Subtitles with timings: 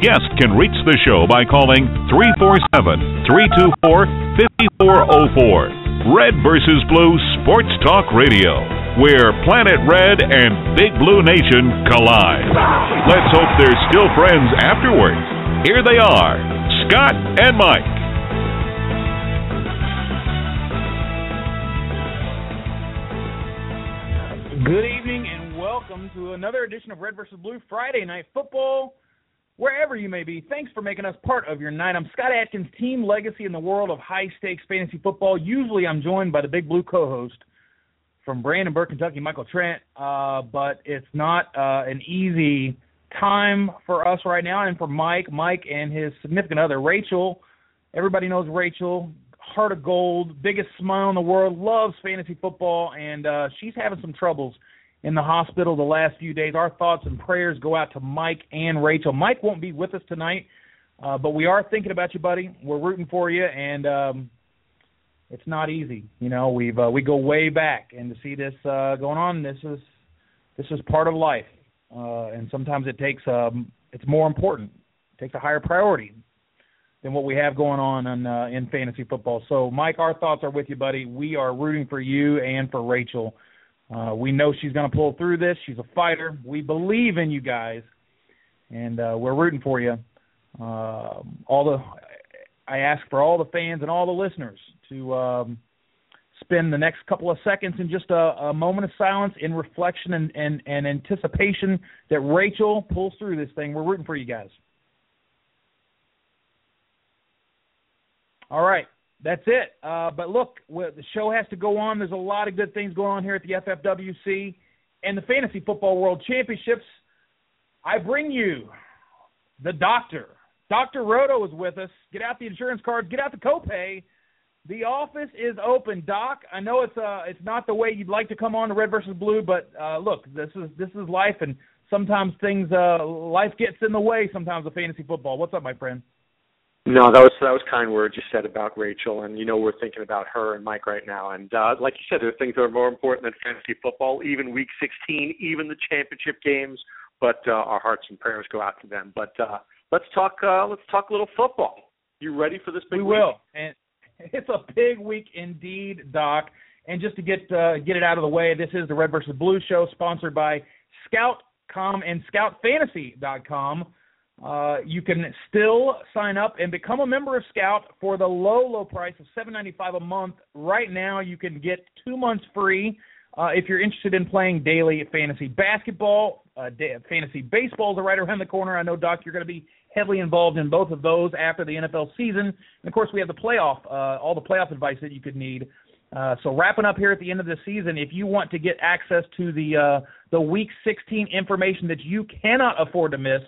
[0.00, 3.84] Guests can reach the show by calling 347 324
[4.80, 6.16] 5404.
[6.16, 8.64] Red versus Blue Sports Talk Radio,
[8.96, 12.48] where Planet Red and Big Blue Nation collide.
[13.12, 15.20] Let's hope they're still friends afterwards.
[15.68, 16.40] Here they are,
[16.88, 17.84] Scott and Mike.
[24.64, 28.96] Good evening and welcome to another edition of Red versus Blue Friday Night Football.
[29.60, 31.94] Wherever you may be, thanks for making us part of your night.
[31.94, 35.36] I'm Scott Atkins, team legacy in the world of high stakes fantasy football.
[35.36, 37.36] Usually I'm joined by the Big Blue co host
[38.24, 39.82] from Brandenburg, Kentucky, Michael Trent.
[39.96, 42.74] Uh, but it's not uh, an easy
[43.20, 45.30] time for us right now and for Mike.
[45.30, 47.42] Mike and his significant other, Rachel.
[47.92, 53.26] Everybody knows Rachel, heart of gold, biggest smile in the world, loves fantasy football, and
[53.26, 54.54] uh, she's having some troubles
[55.02, 56.54] in the hospital the last few days.
[56.54, 59.12] Our thoughts and prayers go out to Mike and Rachel.
[59.12, 60.46] Mike won't be with us tonight,
[61.02, 62.54] uh, but we are thinking about you, buddy.
[62.62, 64.30] We're rooting for you, and um,
[65.30, 66.04] it's not easy.
[66.18, 69.42] You know, we've uh, we go way back, and to see this uh, going on,
[69.42, 69.78] this is
[70.56, 71.46] this is part of life,
[71.94, 74.70] uh, and sometimes it takes um, it's more important,
[75.14, 76.14] it takes a higher priority
[77.02, 79.42] than what we have going on in, uh, in fantasy football.
[79.48, 81.06] So, Mike, our thoughts are with you, buddy.
[81.06, 83.34] We are rooting for you and for Rachel.
[83.94, 85.56] Uh, we know she's going to pull through this.
[85.66, 86.38] She's a fighter.
[86.44, 87.82] We believe in you guys,
[88.70, 89.98] and uh, we're rooting for you.
[90.60, 91.78] Uh, all the,
[92.68, 94.58] I ask for all the fans and all the listeners
[94.90, 95.58] to um,
[96.40, 100.14] spend the next couple of seconds in just a, a moment of silence, in reflection
[100.14, 101.78] and, and, and anticipation
[102.10, 103.74] that Rachel pulls through this thing.
[103.74, 104.48] We're rooting for you guys.
[108.50, 108.86] All right,
[109.22, 109.72] that's it.
[109.82, 111.98] Uh, but look, the show has to go on.
[111.98, 114.54] There's a lot of good things going on here at the FFWC
[115.02, 116.84] and the Fantasy Football World Championships.
[117.84, 118.68] I bring you
[119.62, 120.28] the doctor.
[120.68, 121.02] Dr.
[121.02, 121.90] Roto is with us.
[122.12, 123.08] Get out the insurance cards.
[123.10, 124.02] Get out the copay.
[124.68, 126.42] The office is open, Doc.
[126.52, 128.90] I know it's uh it's not the way you'd like to come on to Red
[128.90, 131.56] versus Blue, but uh, look, this is this is life, and
[131.88, 134.28] sometimes things uh life gets in the way.
[134.32, 135.38] Sometimes of fantasy football.
[135.38, 136.02] What's up, my friend?
[136.86, 139.78] No, that was that was kind words you said about Rachel, and you know we're
[139.78, 141.30] thinking about her and Mike right now.
[141.32, 144.22] And uh, like you said, there are things that are more important than fantasy football,
[144.24, 146.80] even Week 16, even the championship games.
[147.20, 149.12] But uh, our hearts and prayers go out to them.
[149.14, 149.58] But uh,
[149.92, 150.36] let's talk.
[150.42, 151.92] Uh, let's talk a little football.
[152.18, 153.00] You ready for this big?
[153.00, 153.18] We week?
[153.18, 153.74] will, and
[154.18, 156.46] it's a big week indeed, Doc.
[156.88, 159.10] And just to get uh, get it out of the way, this is the Red
[159.10, 160.62] versus Blue show, sponsored by
[161.06, 163.86] Scout.com and ScoutFantasy.com.
[164.44, 168.66] Uh, you can still sign up and become a member of Scout for the low,
[168.66, 170.36] low price of seven ninety five a month.
[170.54, 172.98] Right now, you can get two months free
[173.36, 176.44] uh, if you're interested in playing daily fantasy basketball.
[176.56, 176.70] Uh,
[177.08, 178.76] fantasy baseball is right around the corner.
[178.76, 181.72] I know, Doc, you're going to be heavily involved in both of those after the
[181.72, 182.46] NFL season.
[182.46, 182.54] And
[182.86, 185.68] of course, we have the playoff, uh, all the playoff advice that you could need.
[186.14, 188.58] Uh, so wrapping up here at the end of the season, if you want to
[188.58, 190.00] get access to the uh,
[190.32, 193.40] the Week 16 information that you cannot afford to miss,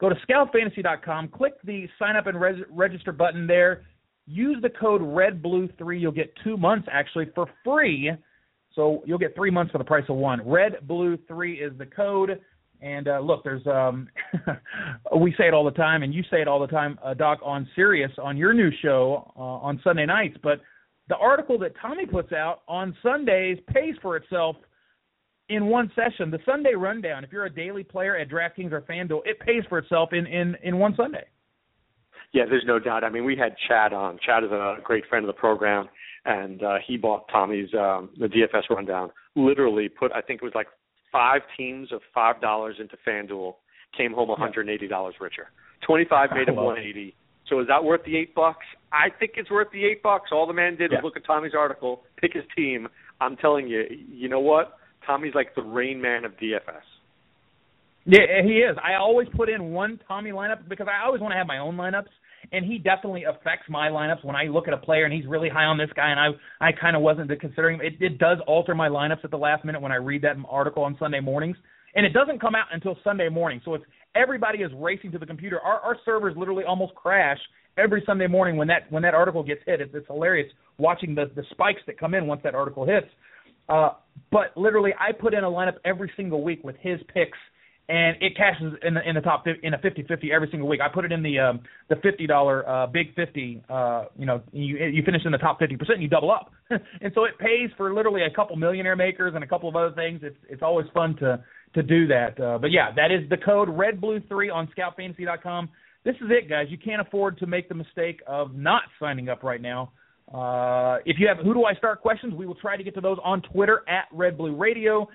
[0.00, 3.84] go to scoutfantasy.com, click the sign up and res- register button there.
[4.26, 6.00] Use the code REDBLUE3.
[6.00, 8.10] You'll get two months actually for free.
[8.74, 10.40] So you'll get three months for the price of one.
[10.40, 12.40] REDBLUE3 is the code.
[12.82, 14.08] And uh, look, there's um,
[15.16, 17.38] we say it all the time, and you say it all the time, uh, Doc,
[17.42, 20.36] on Sirius on your new show uh, on Sunday nights.
[20.42, 20.60] But
[21.08, 24.56] the article that Tommy puts out on Sundays pays for itself
[25.48, 26.30] in one session.
[26.30, 29.78] The Sunday rundown, if you're a daily player at DraftKings or FanDuel, it pays for
[29.78, 31.24] itself in in in one Sunday.
[32.32, 33.04] Yeah, there's no doubt.
[33.04, 34.18] I mean, we had Chad on.
[34.24, 35.88] Chad is a great friend of the program,
[36.24, 39.10] and uh, he bought Tommy's um, the DFS rundown.
[39.36, 40.66] Literally put, I think it was like
[41.12, 43.54] five teams of five dollars into FanDuel,
[43.96, 45.48] came home 180 dollars richer.
[45.86, 47.14] 25 made him 180.
[47.48, 48.64] So is that worth the eight bucks?
[48.92, 50.30] I think it's worth the eight bucks.
[50.32, 50.98] All the man did Yeah.
[50.98, 52.88] was look at Tommy's article, pick his team.
[53.20, 54.78] I'm telling you, you know what?
[55.06, 56.82] Tommy's like the rain man of DFS.
[58.06, 58.76] Yeah, he is.
[58.82, 61.76] I always put in one Tommy lineup because I always want to have my own
[61.76, 62.10] lineups,
[62.52, 65.48] and he definitely affects my lineups when I look at a player and he's really
[65.48, 66.28] high on this guy, and I
[66.60, 67.94] I kind of wasn't considering it.
[68.00, 70.96] It does alter my lineups at the last minute when I read that article on
[71.00, 71.56] Sunday mornings,
[71.96, 73.60] and it doesn't come out until Sunday morning.
[73.64, 75.60] So it's everybody is racing to the computer.
[75.60, 77.38] Our our servers literally almost crash
[77.76, 79.80] every Sunday morning when that when that article gets hit.
[79.80, 83.08] It's, it's hilarious watching the the spikes that come in once that article hits.
[83.68, 83.90] Uh,
[84.30, 87.38] but literally, I put in a lineup every single week with his picks
[87.88, 90.80] and it cashes in the in the top in a 50-50 every single week.
[90.80, 93.62] I put it in the um, the fifty dollar uh, big fifty.
[93.68, 97.12] Uh, you know, you you finish in the top fifty percent, you double up, and
[97.14, 100.20] so it pays for literally a couple millionaire makers and a couple of other things.
[100.22, 102.40] It's it's always fun to to do that.
[102.40, 105.68] Uh, but yeah, that is the code Red Blue three on ScoutFantasy.com.
[106.04, 106.66] This is it, guys.
[106.70, 109.92] You can't afford to make the mistake of not signing up right now.
[110.32, 113.00] Uh, if you have who do I start questions, we will try to get to
[113.00, 115.08] those on Twitter at Red Blue Radio.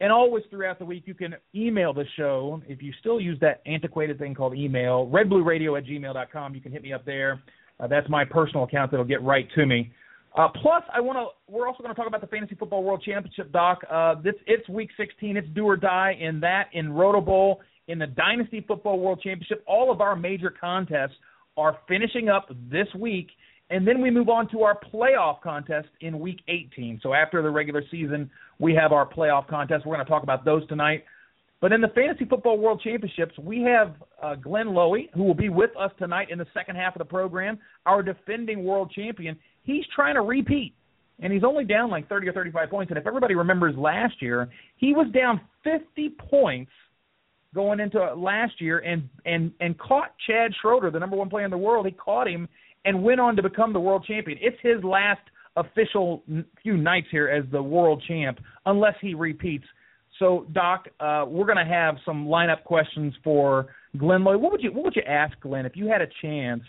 [0.00, 2.62] And always throughout the week, you can email the show.
[2.68, 6.82] If you still use that antiquated thing called email, redblueradio at gmail.com, you can hit
[6.82, 7.42] me up there.
[7.80, 9.92] Uh, that's my personal account that'll get right to me.
[10.36, 11.52] Uh, plus, I want to.
[11.52, 13.80] We're also going to talk about the Fantasy Football World Championship, Doc.
[13.90, 15.36] Uh, this it's Week 16.
[15.36, 19.64] It's do or die in that in Roto Bowl in the Dynasty Football World Championship.
[19.66, 21.16] All of our major contests
[21.56, 23.28] are finishing up this week,
[23.70, 27.00] and then we move on to our playoff contest in Week 18.
[27.02, 29.84] So after the regular season, we have our playoff contest.
[29.84, 31.04] We're going to talk about those tonight.
[31.60, 35.48] But in the Fantasy Football World Championships, we have uh, Glenn Lowy, who will be
[35.48, 39.36] with us tonight in the second half of the program, our defending world champion.
[39.64, 40.74] He's trying to repeat,
[41.18, 42.90] and he's only down like 30 or 35 points.
[42.90, 46.70] And if everybody remembers last year, he was down 50 points
[47.54, 51.50] going into last year and and and caught Chad Schroeder, the number one player in
[51.50, 51.86] the world.
[51.86, 52.48] He caught him
[52.84, 54.38] and went on to become the world champion.
[54.40, 55.20] It's his last–
[55.58, 56.22] official
[56.62, 59.64] few nights here as the world champ, unless he repeats.
[60.18, 63.66] So, Doc, uh, we're going to have some lineup questions for
[63.96, 64.38] Glenn Lowy.
[64.40, 66.62] What would you What would you ask Glenn if you had a chance?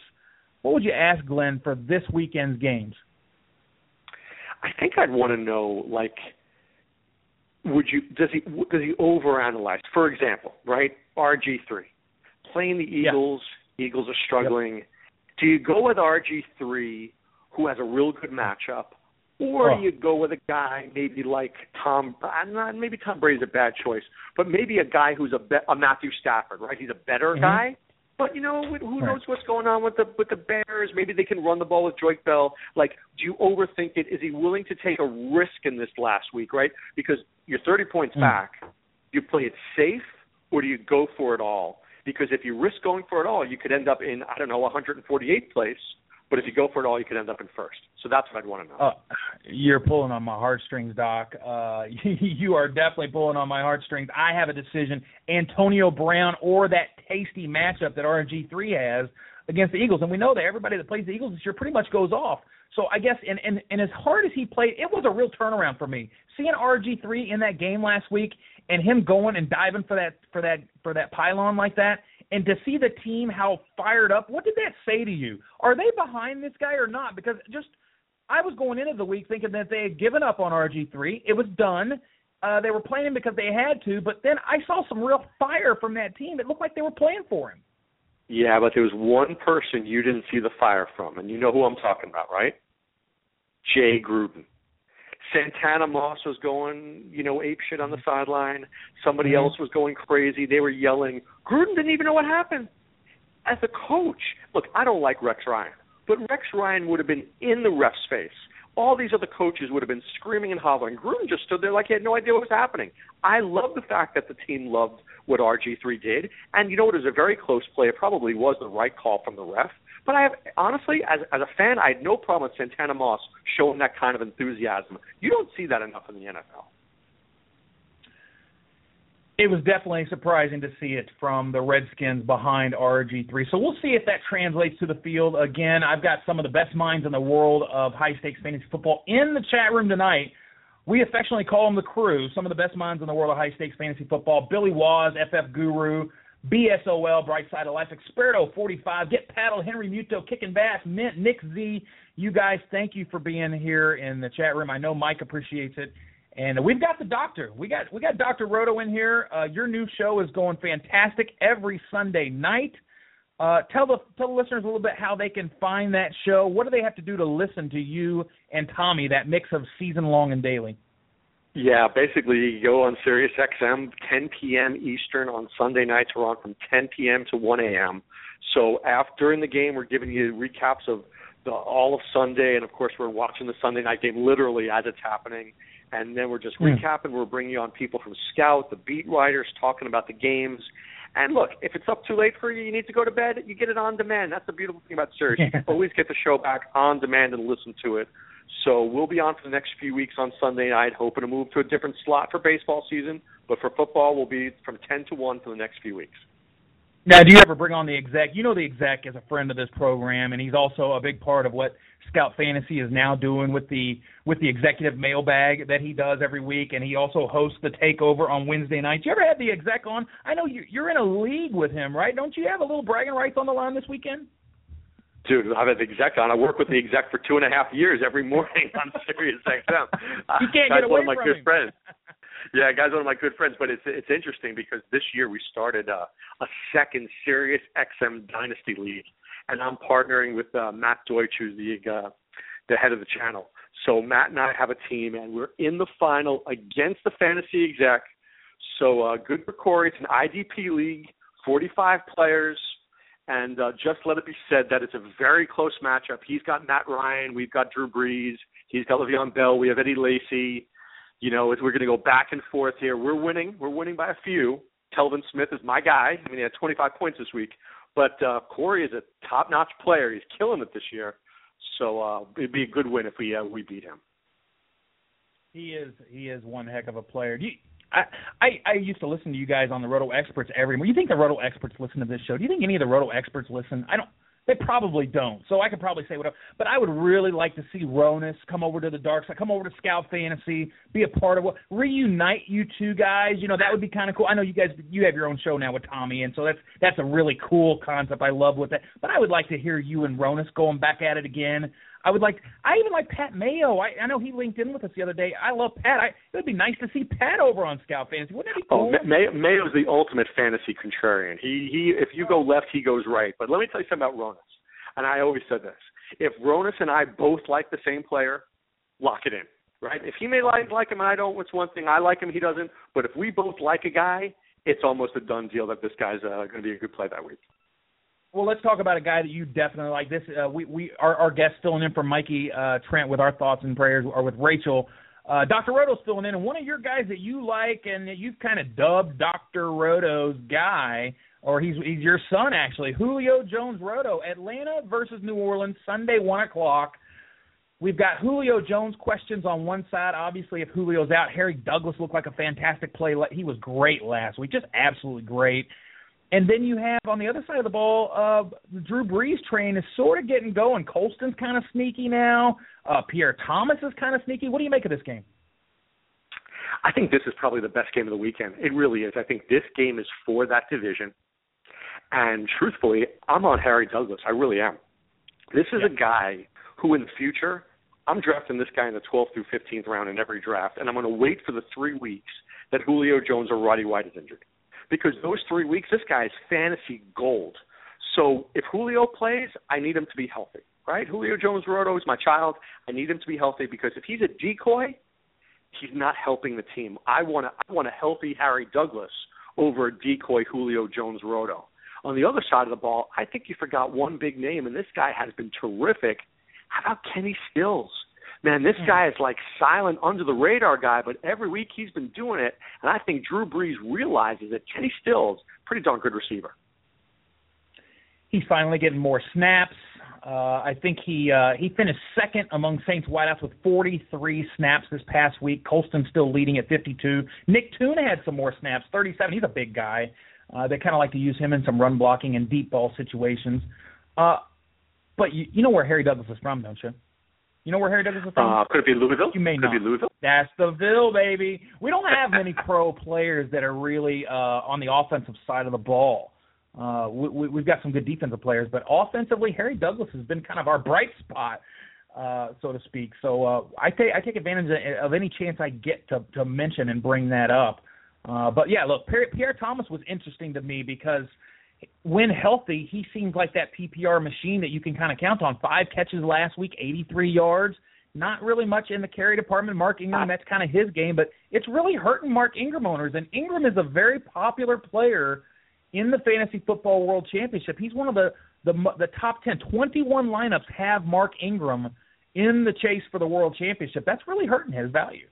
[0.62, 2.94] What would you ask Glenn for this weekend's games?
[4.62, 6.16] I think I'd want to know, like,
[7.64, 9.80] would you does he does he overanalyze?
[9.94, 10.92] For example, right?
[11.18, 11.86] RG three
[12.52, 13.42] playing the Eagles.
[13.78, 13.86] Yeah.
[13.86, 14.78] Eagles are struggling.
[14.78, 14.88] Yep.
[15.40, 17.14] Do you go with RG three
[17.52, 18.86] who has a real good matchup,
[19.40, 19.82] or oh.
[19.82, 21.54] you go with a guy maybe like
[21.84, 22.16] Tom.
[22.48, 24.04] Not maybe Tom Brady's a bad choice,
[24.36, 26.78] but maybe a guy who's a, be, a Matthew Stafford, right?
[26.78, 27.42] He's a better mm-hmm.
[27.42, 27.78] guy.
[28.18, 30.90] But you know, who knows what's going on with the with the Bears?
[30.94, 32.54] Maybe they can run the ball with Joique Bell.
[32.76, 34.08] Like, do you overthink it?
[34.12, 36.72] Is he willing to take a risk in this last week, right?
[36.98, 37.16] Because
[37.46, 38.22] you're 30 points mm.
[38.22, 38.52] back.
[39.14, 40.02] You play it safe,
[40.52, 41.80] or do you go for it all?
[42.06, 44.50] Because if you risk going for it all, you could end up in I don't
[44.50, 45.78] know 148th place,
[46.30, 47.78] but if you go for it all, you could end up in first.
[48.04, 48.80] So that's what I'd want to know.
[48.80, 48.92] Uh,
[49.44, 51.34] you're pulling on my heartstrings, Doc.
[51.46, 54.10] Uh, you are definitely pulling on my heartstrings.
[54.16, 59.10] I have a decision: Antonio Brown or that tasty matchup that RG3 has
[59.50, 60.02] against the Eagles.
[60.02, 62.40] And we know that everybody that plays the Eagles this year pretty much goes off.
[62.76, 65.30] So I guess, and, and, and as hard as he played, it was a real
[65.32, 66.10] turnaround for me.
[66.38, 68.32] Seeing RG3 in that game last week
[68.70, 72.00] and him going and diving for that for that for that pylon like that,
[72.32, 75.40] and to see the team how fired up, what did that say to you?
[75.60, 77.16] Are they behind this guy or not?
[77.16, 77.68] Because just
[78.30, 81.24] I was going into the week thinking that they had given up on RG3.
[81.26, 82.00] It was done.
[82.42, 85.76] Uh, they were playing because they had to, but then I saw some real fire
[85.76, 86.40] from that team.
[86.40, 87.60] It looked like they were playing for him.
[88.30, 91.52] Yeah, but there was one person you didn't see the fire from, and you know
[91.52, 92.54] who I'm talking about, right?
[93.74, 94.46] Jay Gruden.
[95.34, 98.66] Santana Moss was going, you know, ape shit on the sideline.
[99.04, 99.46] Somebody mm-hmm.
[99.46, 100.46] else was going crazy.
[100.46, 101.22] They were yelling.
[101.46, 102.68] Gruden didn't even know what happened.
[103.46, 104.22] As a coach,
[104.54, 105.74] look, I don't like Rex Ryan,
[106.08, 108.30] but Rex Ryan would have been in the ref's face.
[108.76, 110.96] All these other coaches would have been screaming and hollering.
[110.96, 112.92] Gruden just stood there like he had no idea what was happening.
[113.24, 116.96] I love the fact that the team loved what RG3 did, and you know it
[116.96, 117.88] was a very close play.
[117.88, 119.72] It probably was the right call from the ref.
[120.10, 123.20] But I have honestly, as as a fan, I had no problem with Santana Moss
[123.56, 124.98] showing that kind of enthusiasm.
[125.20, 126.66] You don't see that enough in the NFL.
[129.38, 133.52] It was definitely surprising to see it from the Redskins behind RG3.
[133.52, 135.36] So we'll see if that translates to the field.
[135.36, 138.66] Again, I've got some of the best minds in the world of high stakes fantasy
[138.72, 140.32] football in the chat room tonight.
[140.88, 143.38] We affectionately call them the crew, some of the best minds in the world of
[143.38, 144.48] high stakes fantasy football.
[144.50, 146.10] Billy Waz, FF Guru,
[146.48, 151.42] BSOL, Bright Side of Life, Experto 45, Get Paddle, Henry Muto, Kicking Bass, Mint, Nick
[151.54, 151.84] Z.
[152.16, 154.70] You guys, thank you for being here in the chat room.
[154.70, 155.94] I know Mike appreciates it.
[156.38, 157.52] And we've got the doctor.
[157.58, 158.48] We got we got Dr.
[158.48, 159.28] Roto in here.
[159.36, 162.74] Uh, your new show is going fantastic every Sunday night.
[163.40, 166.46] Uh, tell the tell the listeners a little bit how they can find that show.
[166.48, 169.08] What do they have to do to listen to you and Tommy?
[169.08, 170.78] That mix of season long and daily.
[171.62, 174.76] Yeah, basically you go on Sirius XM 10 p.m.
[174.78, 176.12] Eastern on Sunday nights.
[176.16, 177.26] We're on from 10 p.m.
[177.32, 178.02] to 1 a.m.
[178.54, 181.04] So after during the game, we're giving you recaps of
[181.46, 184.84] the all of Sunday, and of course we're watching the Sunday night game literally as
[184.86, 185.54] it's happening.
[185.92, 186.80] and then we're just Mm.
[186.80, 187.10] recapping.
[187.10, 190.62] We're bringing on people from Scout, the beat writers, talking about the games.
[191.16, 193.42] And look, if it's up too late for you, you need to go to bed.
[193.48, 194.32] You get it on demand.
[194.32, 195.40] That's the beautiful thing about Sirius.
[195.52, 198.08] You always get the show back on demand and listen to it.
[198.66, 201.50] So we'll be on for the next few weeks on Sunday night, hoping to move
[201.52, 203.22] to a different slot for baseball season.
[203.48, 206.18] But for football, we'll be from 10 to 1 for the next few weeks.
[207.06, 208.32] Now, do you ever bring on the exec?
[208.34, 211.20] You know, the exec is a friend of this program, and he's also a big
[211.22, 211.76] part of what
[212.10, 216.42] Scout Fantasy is now doing with the with the executive mailbag that he does every
[216.42, 219.06] week, and he also hosts the takeover on Wednesday nights.
[219.06, 220.06] You ever had the exec on?
[220.26, 222.16] I know you, you're in a league with him, right?
[222.16, 224.28] Don't you have a little bragging rights on the line this weekend?
[225.28, 226.32] Dude, I've had the exec on.
[226.32, 229.42] I work with the exec for two and a half years every morning on Sirius
[229.46, 229.88] XM.
[230.42, 231.44] You can't Guy's get one away of my from good him.
[231.44, 231.72] friends.
[232.54, 233.56] Yeah, guy's one of my good friends.
[233.60, 236.06] But it's it's interesting because this year we started uh,
[236.42, 239.04] a second Sirius XM Dynasty League,
[239.50, 242.10] and I'm partnering with uh, Matt Deutsch, who's the uh,
[242.70, 243.50] the head of the channel.
[243.86, 247.66] So Matt and I have a team, and we're in the final against the fantasy
[247.70, 248.04] exec.
[248.80, 249.90] So uh, good for Corey.
[249.90, 251.08] It's an IDP league,
[251.46, 252.58] 45 players,
[253.30, 256.18] and uh, just let it be said that it's a very close matchup.
[256.28, 258.36] He's got Matt Ryan, we've got Drew Brees,
[258.68, 260.68] he's got Le'Veon Bell, we have Eddie Lacy.
[261.22, 262.96] You know, we're going to go back and forth here.
[262.96, 263.54] We're winning.
[263.60, 264.62] We're winning by a few.
[264.98, 266.18] Telvin Smith is my guy.
[266.26, 267.50] I mean, he had 25 points this week.
[267.94, 270.14] But uh, Corey is a top-notch player.
[270.14, 271.16] He's killing it this year.
[271.78, 274.00] So uh, it'd be a good win if we uh, we beat him.
[275.52, 277.38] He is he is one heck of a player.
[277.38, 277.52] Do you,
[277.92, 278.04] I,
[278.42, 280.80] I I used to listen to you guys on the Roto Experts every.
[280.88, 282.38] You think the Roto Experts listen to this show?
[282.38, 283.86] Do you think any of the Roto Experts listen?
[283.90, 284.10] I don't.
[284.48, 285.44] They probably don't.
[285.48, 286.36] So I could probably say whatever.
[286.58, 289.52] But I would really like to see Ronus come over to the dark side, come
[289.52, 293.34] over to Scout Fantasy, be a part of what reunite you two guys.
[293.38, 294.26] You know that would be kind of cool.
[294.28, 296.58] I know you guys you have your own show now with Tommy, and so that's
[296.82, 298.24] that's a really cool concept.
[298.24, 298.82] I love what that.
[299.02, 301.72] But I would like to hear you and Ronus going back at it again.
[302.06, 302.38] I would like.
[302.64, 303.80] I even like Pat Mayo.
[303.80, 305.34] I, I know he linked in with us the other day.
[305.42, 306.00] I love Pat.
[306.00, 308.34] I, it would be nice to see Pat over on Scout Fantasy.
[308.34, 308.92] Wouldn't that be Oh, cool?
[308.92, 311.38] Ma- May- Mayo's the ultimate fantasy contrarian.
[311.42, 311.94] He he.
[311.98, 313.34] If you go left, he goes right.
[313.38, 314.38] But let me tell you something about Ronus.
[314.98, 315.76] And I always said this:
[316.20, 318.44] if Ronus and I both like the same player,
[319.02, 319.44] lock it in.
[319.82, 320.02] Right?
[320.04, 321.88] If he may like like him and I don't, it's one thing.
[321.88, 322.70] I like him, he doesn't.
[322.94, 324.34] But if we both like a guy,
[324.66, 327.08] it's almost a done deal that this guy's uh, going to be a good play
[327.10, 327.40] that week.
[328.32, 330.10] Well, let's talk about a guy that you definitely like.
[330.10, 333.32] This uh, we we our, our guest filling in for Mikey uh, Trent with our
[333.32, 334.88] thoughts and prayers, or with Rachel.
[335.28, 335.74] Uh, Dr.
[335.74, 338.60] Roto's filling in, and one of your guys that you like and that you've kind
[338.60, 339.74] of dubbed Dr.
[339.74, 345.76] Roto's guy, or he's he's your son actually, Julio Jones Roto, Atlanta versus New Orleans,
[345.86, 346.94] Sunday one o'clock.
[347.80, 350.14] We've got Julio Jones questions on one side.
[350.14, 353.16] Obviously, if Julio's out, Harry Douglas looked like a fantastic play.
[353.32, 355.68] He was great last week, just absolutely great.
[356.32, 359.42] And then you have on the other side of the ball, uh, the Drew Brees
[359.50, 360.86] train is sort of getting going.
[360.86, 362.58] Colston's kind of sneaky now.
[362.88, 364.48] Uh, Pierre Thomas is kind of sneaky.
[364.48, 365.24] What do you make of this game?
[366.84, 368.54] I think this is probably the best game of the weekend.
[368.60, 369.14] It really is.
[369.18, 371.12] I think this game is for that division.
[372.12, 374.20] And truthfully, I'm on Harry Douglas.
[374.26, 374.78] I really am.
[375.54, 377.66] This is a guy who, in the future,
[378.08, 380.96] I'm drafting this guy in the 12th through 15th round in every draft, and I'm
[380.96, 382.32] going to wait for the three weeks
[382.72, 384.46] that Julio Jones or Roddy White is injured.
[384.90, 387.56] Because those three weeks, this guy is fantasy gold.
[388.16, 391.08] So if Julio plays, I need him to be healthy, right?
[391.08, 392.56] Julio Jones Roto is my child.
[392.88, 394.96] I need him to be healthy because if he's a decoy,
[395.80, 396.98] he's not helping the team.
[397.06, 399.12] I want a, I want a healthy Harry Douglas
[399.58, 401.66] over a decoy Julio Jones Roto.
[402.04, 404.76] On the other side of the ball, I think you forgot one big name, and
[404.76, 406.20] this guy has been terrific.
[406.70, 407.92] How about Kenny Stills?
[408.42, 412.08] Man, this guy is like silent under the radar guy, but every week he's been
[412.10, 416.56] doing it, and I think Drew Brees realizes that Kenny Stills, pretty darn good receiver.
[418.30, 419.76] He's finally getting more snaps.
[420.26, 425.02] Uh, I think he uh, he finished second among Saints wideouts with 43 snaps this
[425.08, 425.66] past week.
[425.66, 427.24] Colston still leading at 52.
[427.48, 429.34] Nick Toon had some more snaps, 37.
[429.34, 430.12] He's a big guy.
[430.54, 432.94] Uh, they kind of like to use him in some run blocking and deep ball
[432.96, 433.62] situations.
[434.18, 434.38] Uh,
[435.18, 436.94] but you, you know where Harry Douglas is from, don't you?
[437.70, 438.52] You know where Harry Douglas is from?
[438.52, 439.30] Uh, could it be Louisville?
[439.32, 439.76] You may could not.
[439.76, 440.12] it be Louisville?
[440.24, 441.62] That's the Ville, baby.
[441.80, 445.72] We don't have many pro players that are really uh, on the offensive side of
[445.72, 446.32] the ball.
[446.76, 450.60] Uh, we, we've got some good defensive players, but offensively, Harry Douglas has been kind
[450.60, 451.62] of our bright spot,
[452.18, 453.12] uh, so to speak.
[453.22, 456.90] So uh, I take I take advantage of any chance I get to to mention
[456.90, 457.82] and bring that up.
[458.28, 461.26] Uh, but yeah, look, Pierre, Pierre Thomas was interesting to me because
[462.04, 465.58] when healthy, he seems like that PPR machine that you can kind of count on.
[465.62, 467.76] Five catches last week, 83 yards.
[468.16, 469.78] Not really much in the carry department.
[469.78, 473.14] Mark Ingram, that's kind of his game, but it's really hurting Mark Ingram owners.
[473.16, 475.44] And Ingram is a very popular player
[475.94, 477.78] in the fantasy football world championship.
[477.80, 478.34] He's one of the
[478.66, 479.60] the the top 10.
[479.72, 481.90] 21 lineups have Mark Ingram
[482.36, 484.04] in the chase for the world championship.
[484.06, 485.28] That's really hurting his value.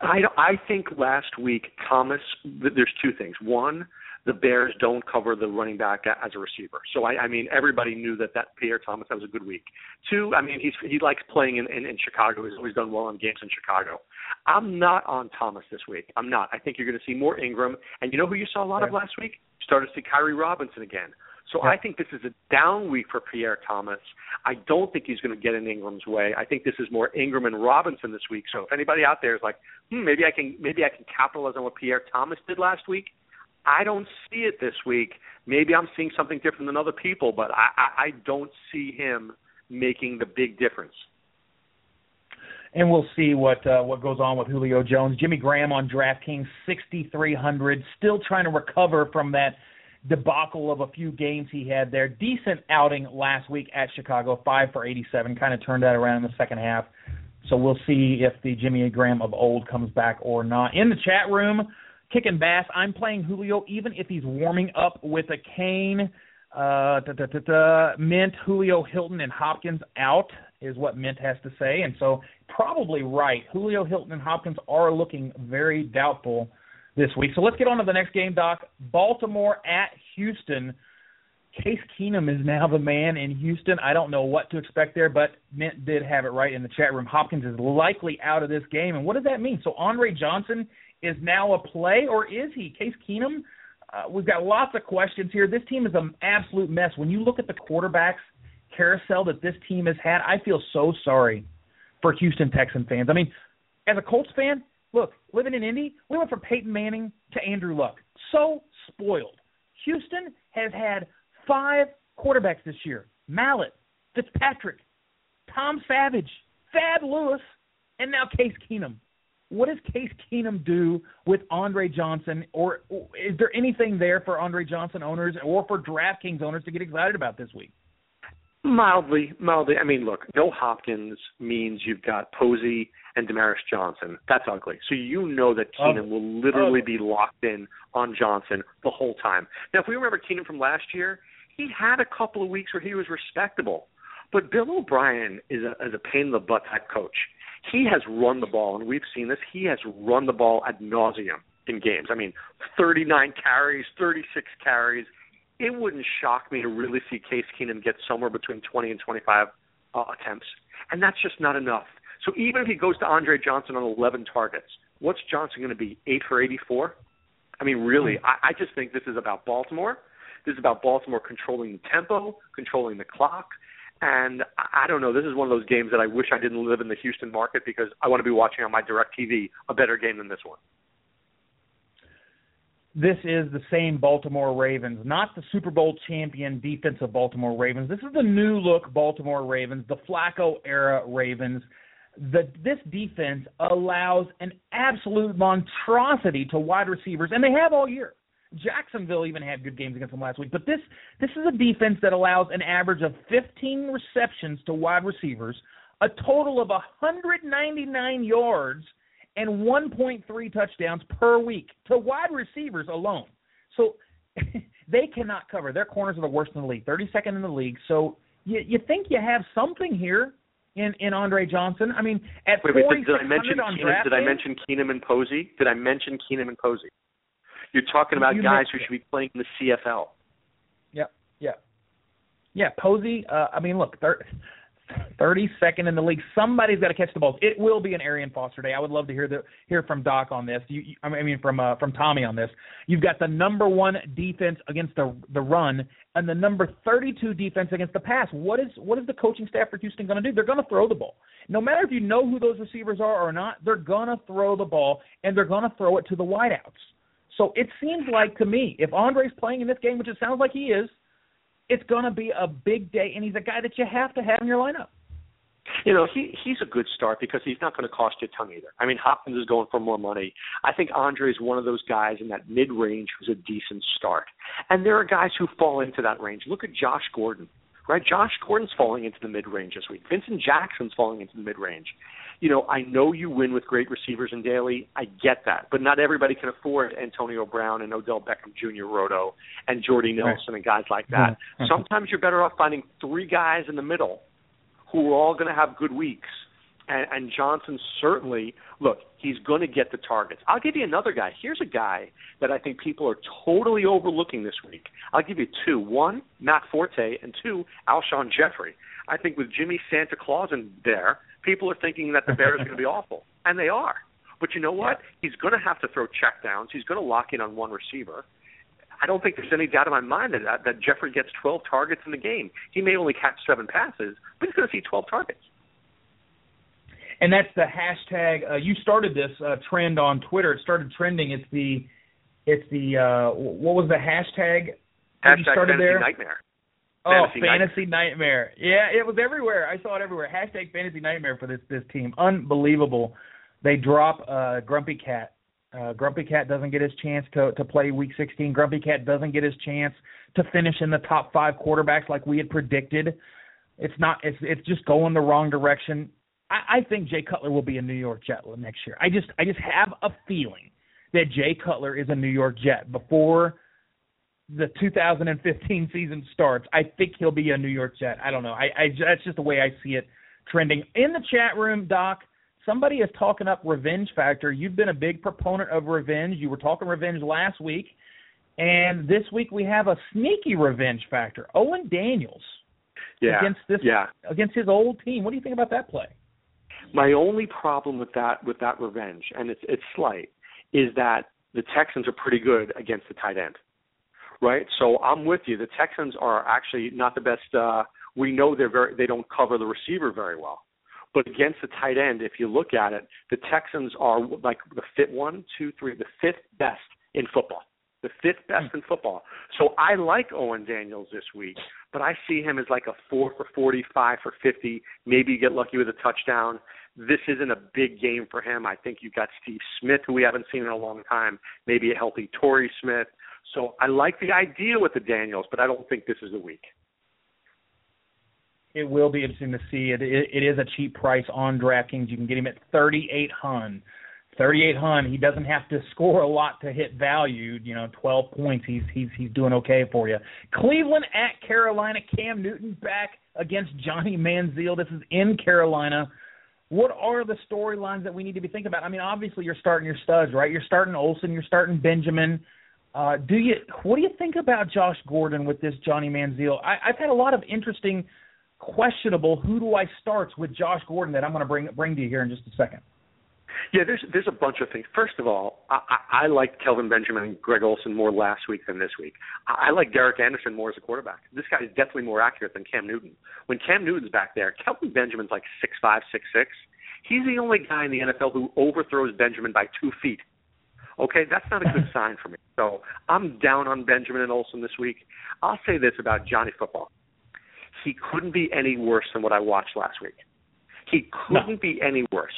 [0.00, 2.20] I I think last week Thomas.
[2.44, 3.34] There's two things.
[3.42, 3.86] One,
[4.24, 6.80] the Bears don't cover the running back as a receiver.
[6.94, 9.64] So I, I mean, everybody knew that that Pierre Thomas that was a good week.
[10.08, 12.44] Two, I mean, he's he likes playing in, in in Chicago.
[12.44, 14.00] He's always done well in games in Chicago.
[14.46, 16.12] I'm not on Thomas this week.
[16.16, 16.48] I'm not.
[16.52, 17.76] I think you're going to see more Ingram.
[18.00, 18.88] And you know who you saw a lot yeah.
[18.88, 19.32] of last week?
[19.60, 21.10] You Started to see Khiry Robinson again.
[21.52, 21.70] So yeah.
[21.70, 23.98] I think this is a down week for Pierre Thomas.
[24.46, 26.32] I don't think he's going to get in Ingram's way.
[26.36, 28.44] I think this is more Ingram and Robinson this week.
[28.52, 29.56] So if anybody out there is like,
[29.90, 33.06] hmm, maybe I can maybe I can capitalize on what Pierre Thomas did last week,
[33.64, 35.14] I don't see it this week.
[35.46, 39.32] Maybe I'm seeing something different than other people, but I, I, I don't see him
[39.70, 40.94] making the big difference.
[42.74, 45.18] And we'll see what uh, what goes on with Julio Jones.
[45.18, 49.56] Jimmy Graham on DraftKings, 6,300, still trying to recover from that
[50.08, 52.08] debacle of a few games he had there.
[52.08, 56.22] Decent outing last week at Chicago, five for 87, kind of turned that around in
[56.22, 56.86] the second half.
[57.48, 60.74] So we'll see if the Jimmy Graham of old comes back or not.
[60.74, 61.68] In the chat room,
[62.12, 62.64] kicking bass.
[62.74, 66.10] I'm playing Julio even if he's warming up with a cane.
[66.54, 67.92] Uh, da, da, da.
[67.98, 73.02] Mint, Julio, Hilton, and Hopkins out is what Mint has to say, and so probably
[73.02, 73.42] right.
[73.52, 76.48] Julio, Hilton, and Hopkins are looking very doubtful
[76.96, 77.30] this week.
[77.34, 78.66] So let's get on to the next game, Doc.
[78.92, 80.74] Baltimore at Houston.
[81.62, 83.78] Case Keenum is now the man in Houston.
[83.78, 86.68] I don't know what to expect there, but Mint did have it right in the
[86.76, 87.04] chat room.
[87.04, 89.60] Hopkins is likely out of this game, and what does that mean?
[89.64, 90.66] So Andre Johnson
[91.02, 92.74] is now a play, or is he?
[92.78, 93.42] Case Keenum,
[93.92, 95.46] uh, we've got lots of questions here.
[95.46, 96.90] This team is an absolute mess.
[96.96, 98.14] When you look at the quarterbacks
[98.76, 101.44] carousel that this team has had, I feel so sorry
[102.00, 103.08] for Houston Texan fans.
[103.10, 103.30] I mean,
[103.86, 107.76] as a Colts fan, look, living in Indy, we went from Peyton Manning to Andrew
[107.76, 107.96] Luck.
[108.30, 109.36] So spoiled.
[109.84, 111.06] Houston has had
[111.46, 113.74] five quarterbacks this year Mallett,
[114.14, 114.78] Fitzpatrick,
[115.54, 116.30] Tom Savage,
[116.72, 117.40] Thad Lewis,
[117.98, 118.94] and now Case Keenum
[119.52, 124.64] what does Case Keenum do with Andre Johnson, or is there anything there for Andre
[124.64, 127.70] Johnson owners or for DraftKings owners to get excited about this week?
[128.64, 129.74] Mildly, mildly.
[129.78, 134.16] I mean, look, no Hopkins means you've got Posey and Damaris Johnson.
[134.26, 134.78] That's ugly.
[134.88, 139.46] So you know that Keenum will literally be locked in on Johnson the whole time.
[139.74, 141.20] Now, if we remember Keenum from last year,
[141.58, 143.88] he had a couple of weeks where he was respectable.
[144.32, 147.14] But Bill O'Brien is a, is a pain in the butt type coach
[147.70, 149.38] he has run the ball, and we've seen this.
[149.52, 152.08] He has run the ball ad nauseum in games.
[152.10, 152.32] I mean,
[152.76, 155.06] 39 carries, 36 carries.
[155.58, 159.48] It wouldn't shock me to really see Case Keenum get somewhere between 20 and 25
[159.94, 160.46] uh, attempts,
[160.90, 161.86] and that's just not enough.
[162.24, 164.66] So even if he goes to Andre Johnson on 11 targets,
[165.00, 165.98] what's Johnson going to be?
[166.06, 166.94] Eight for 84?
[167.60, 168.26] I mean, really, hmm.
[168.26, 169.98] I, I just think this is about Baltimore.
[170.44, 173.48] This is about Baltimore controlling the tempo, controlling the clock,
[174.02, 175.12] and I don't know.
[175.12, 177.30] This is one of those games that I wish I didn't live in the Houston
[177.30, 180.40] market because I want to be watching on my DirecTV a better game than this
[180.44, 180.58] one.
[182.94, 187.88] This is the same Baltimore Ravens, not the Super Bowl champion defensive Baltimore Ravens.
[187.88, 191.62] This is the new look Baltimore Ravens, the Flacco era Ravens.
[192.32, 198.12] The, this defense allows an absolute monstrosity to wide receivers, and they have all year.
[198.56, 200.50] Jacksonville even had good games against them last week.
[200.50, 200.80] But this
[201.20, 205.56] this is a defense that allows an average of 15 receptions to wide receivers,
[206.00, 208.84] a total of 199 yards,
[209.36, 213.26] and 1.3 touchdowns per week to wide receivers alone.
[213.76, 213.96] So
[214.88, 215.72] they cannot cover.
[215.72, 217.78] Their corners are the worst in the league, 32nd in the league.
[217.88, 220.34] So you you think you have something here
[220.76, 221.92] in in Andre Johnson?
[221.96, 225.02] I mean, at wait, wait, did, did I mention Keenum, did I mention Keenum and
[225.02, 225.50] Posey?
[225.58, 226.88] Did I mention Keenum and Posey?
[227.72, 230.06] You're talking about you guys who should be playing in the CFL.
[230.92, 231.04] Yeah,
[231.40, 231.52] yeah,
[232.54, 232.68] yeah.
[232.78, 233.24] Posey.
[233.30, 233.96] Uh, I mean, look,
[235.18, 236.20] thirty second in the league.
[236.34, 237.36] Somebody's got to catch the balls.
[237.40, 238.74] It will be an Arian Foster day.
[238.74, 240.60] I would love to hear the hear from Doc on this.
[240.68, 242.50] You, you, I mean, from uh, from Tommy on this.
[242.86, 247.34] You've got the number one defense against the the run and the number thirty two
[247.34, 248.28] defense against the pass.
[248.32, 250.34] What is what is the coaching staff for Houston going to do?
[250.34, 251.16] They're going to throw the ball.
[251.48, 254.56] No matter if you know who those receivers are or not, they're going to throw
[254.56, 256.72] the ball and they're going to throw it to the wideouts.
[257.36, 260.38] So it seems like to me, if Andre's playing in this game, which it sounds
[260.38, 260.88] like he is,
[261.68, 264.20] it's going to be a big day, and he's a guy that you have to
[264.20, 264.88] have in your lineup.
[265.86, 268.36] You know, he he's a good start because he's not going to cost you a
[268.36, 268.68] ton either.
[268.80, 270.34] I mean, Hopkins is going for more money.
[270.64, 273.82] I think Andre is one of those guys in that mid range who's a decent
[273.96, 274.24] start.
[274.70, 276.42] And there are guys who fall into that range.
[276.46, 277.48] Look at Josh Gordon,
[277.88, 278.02] right?
[278.04, 280.02] Josh Gordon's falling into the mid range this week.
[280.10, 281.86] Vincent Jackson's falling into the mid range
[282.42, 284.88] you know, I know you win with great receivers in daily.
[284.96, 288.86] I get that, but not everybody can afford Antonio Brown and Odell Beckham Jr.
[288.86, 289.34] Roto
[289.68, 290.56] and Jordy Nelson right.
[290.56, 291.36] and guys like that.
[291.68, 294.22] Sometimes you're better off finding three guys in the middle
[294.90, 296.28] who are all going to have good weeks
[296.88, 300.42] And, and Johnson certainly, look, he's going to get the targets.
[300.48, 301.30] I'll give you another guy.
[301.40, 304.86] Here's a guy that I think people are totally overlooking this week.
[305.12, 305.78] I'll give you two.
[305.78, 308.74] One, Matt Forte, and two, Alshon Jeffery.
[309.08, 312.64] I think with Jimmy Santa Claus in there, people are thinking that the Bears are
[312.64, 313.96] going to be awful, and they are.
[314.40, 315.00] But you know what?
[315.20, 316.68] He's going to have to throw checkdowns.
[316.72, 318.24] He's going to lock in on one receiver.
[319.00, 322.02] I don't think there's any doubt in my mind that that Jeffery gets 12 targets
[322.06, 322.50] in the game.
[322.70, 325.40] He may only catch seven passes, but he's going to see 12 targets.
[327.20, 328.50] And that's the hashtag.
[328.50, 330.52] Uh, you started this uh, trend on Twitter.
[330.52, 331.30] It started trending.
[331.30, 331.86] It's the,
[332.46, 334.74] it's the uh, what was the hashtag?
[335.24, 336.00] Hashtag fantasy there?
[336.00, 336.40] nightmare.
[337.04, 338.52] Oh, Fantasy fantasy nightmare.
[338.56, 339.68] Yeah, it was everywhere.
[339.68, 340.30] I saw it everywhere.
[340.32, 342.14] Hashtag fantasy nightmare for this this team.
[342.16, 343.14] Unbelievable.
[343.62, 345.34] They drop uh, Grumpy Cat.
[345.76, 348.52] Uh, Grumpy Cat doesn't get his chance to to play Week 16.
[348.52, 349.94] Grumpy Cat doesn't get his chance
[350.36, 353.18] to finish in the top five quarterbacks like we had predicted.
[353.78, 354.18] It's not.
[354.22, 356.08] It's it's just going the wrong direction.
[356.50, 358.96] I, I think Jay Cutler will be a New York Jet next year.
[359.00, 360.70] I just I just have a feeling
[361.12, 363.56] that Jay Cutler is a New York Jet before
[364.56, 366.66] the 2015 season starts.
[366.72, 368.18] I think he'll be a New York Jet.
[368.22, 368.52] I don't know.
[368.52, 370.06] I, I that's just the way I see it
[370.50, 372.20] trending in the chat room, Doc.
[372.66, 374.52] Somebody is talking up revenge factor.
[374.52, 376.36] You've been a big proponent of revenge.
[376.36, 377.86] You were talking revenge last week,
[378.58, 381.48] and this week we have a sneaky revenge factor.
[381.54, 382.42] Owen Daniels
[383.20, 383.38] Yeah.
[383.38, 384.06] against this yeah.
[384.28, 385.24] against his old team.
[385.24, 386.06] What do you think about that play?
[386.94, 390.30] My only problem with that with that revenge, and it's it's slight,
[390.72, 393.56] is that the Texans are pretty good against the tight end.
[394.42, 394.66] Right?
[394.80, 395.56] So I'm with you.
[395.56, 397.84] The Texans are actually not the best uh
[398.16, 400.62] we know they're very they don't cover the receiver very well.
[401.14, 404.82] But against the tight end, if you look at it, the Texans are like the
[404.96, 406.80] fifth one, two, three, the fifth best
[407.14, 407.62] in football.
[408.02, 409.22] The fifth best in football.
[409.58, 411.56] So I like Owen Daniels this week,
[411.92, 415.52] but I see him as like a four for forty, five for fifty, maybe get
[415.52, 416.58] lucky with a touchdown.
[416.96, 418.66] This isn't a big game for him.
[418.66, 421.92] I think you've got Steve Smith, who we haven't seen in a long time, maybe
[421.92, 423.06] a healthy Torrey Smith.
[423.54, 426.38] So I like the idea with the Daniels, but I don't think this is the
[426.38, 426.62] week.
[428.74, 429.90] It will be interesting to see.
[429.90, 432.08] It, it, it is a cheap price on DraftKings.
[432.08, 433.82] You can get him at 38 hun.
[434.38, 435.10] 38 hun.
[435.10, 437.58] He doesn't have to score a lot to hit value.
[437.62, 438.64] You know, 12 points.
[438.66, 440.16] He's he's he's doing okay for you.
[440.54, 441.98] Cleveland at Carolina.
[442.16, 444.76] Cam Newton back against Johnny Manziel.
[444.76, 446.10] This is in Carolina.
[446.70, 448.84] What are the storylines that we need to be thinking about?
[448.84, 450.50] I mean, obviously you're starting your studs, right?
[450.50, 451.30] You're starting Olsen.
[451.30, 452.42] You're starting Benjamin.
[452.94, 453.54] Uh, do you?
[453.84, 456.62] What do you think about Josh Gordon with this Johnny Manziel?
[456.62, 458.04] I, I've had a lot of interesting
[458.58, 462.02] questionable who do I start with Josh Gordon that I'm going to bring bring to
[462.02, 462.80] you here in just a second.
[463.72, 464.84] Yeah, there's there's a bunch of things.
[464.94, 468.62] First of all, I, I, I like Kelvin Benjamin and Greg Olsen more last week
[468.66, 469.14] than this week.
[469.48, 471.20] I, I like Derek Anderson more as a quarterback.
[471.34, 473.12] This guy is definitely more accurate than Cam Newton.
[473.46, 476.50] When Cam Newton's back there, Kelvin Benjamin's like six five, six six.
[477.08, 480.20] He's the only guy in the NFL who overthrows Benjamin by two feet.
[480.98, 482.36] Okay, that's not a good sign for me.
[482.56, 485.06] So I'm down on Benjamin and Olsen this week.
[485.42, 486.90] I'll say this about Johnny Football
[487.84, 490.14] he couldn't be any worse than what I watched last week.
[490.90, 491.56] He couldn't no.
[491.60, 492.32] be any worse.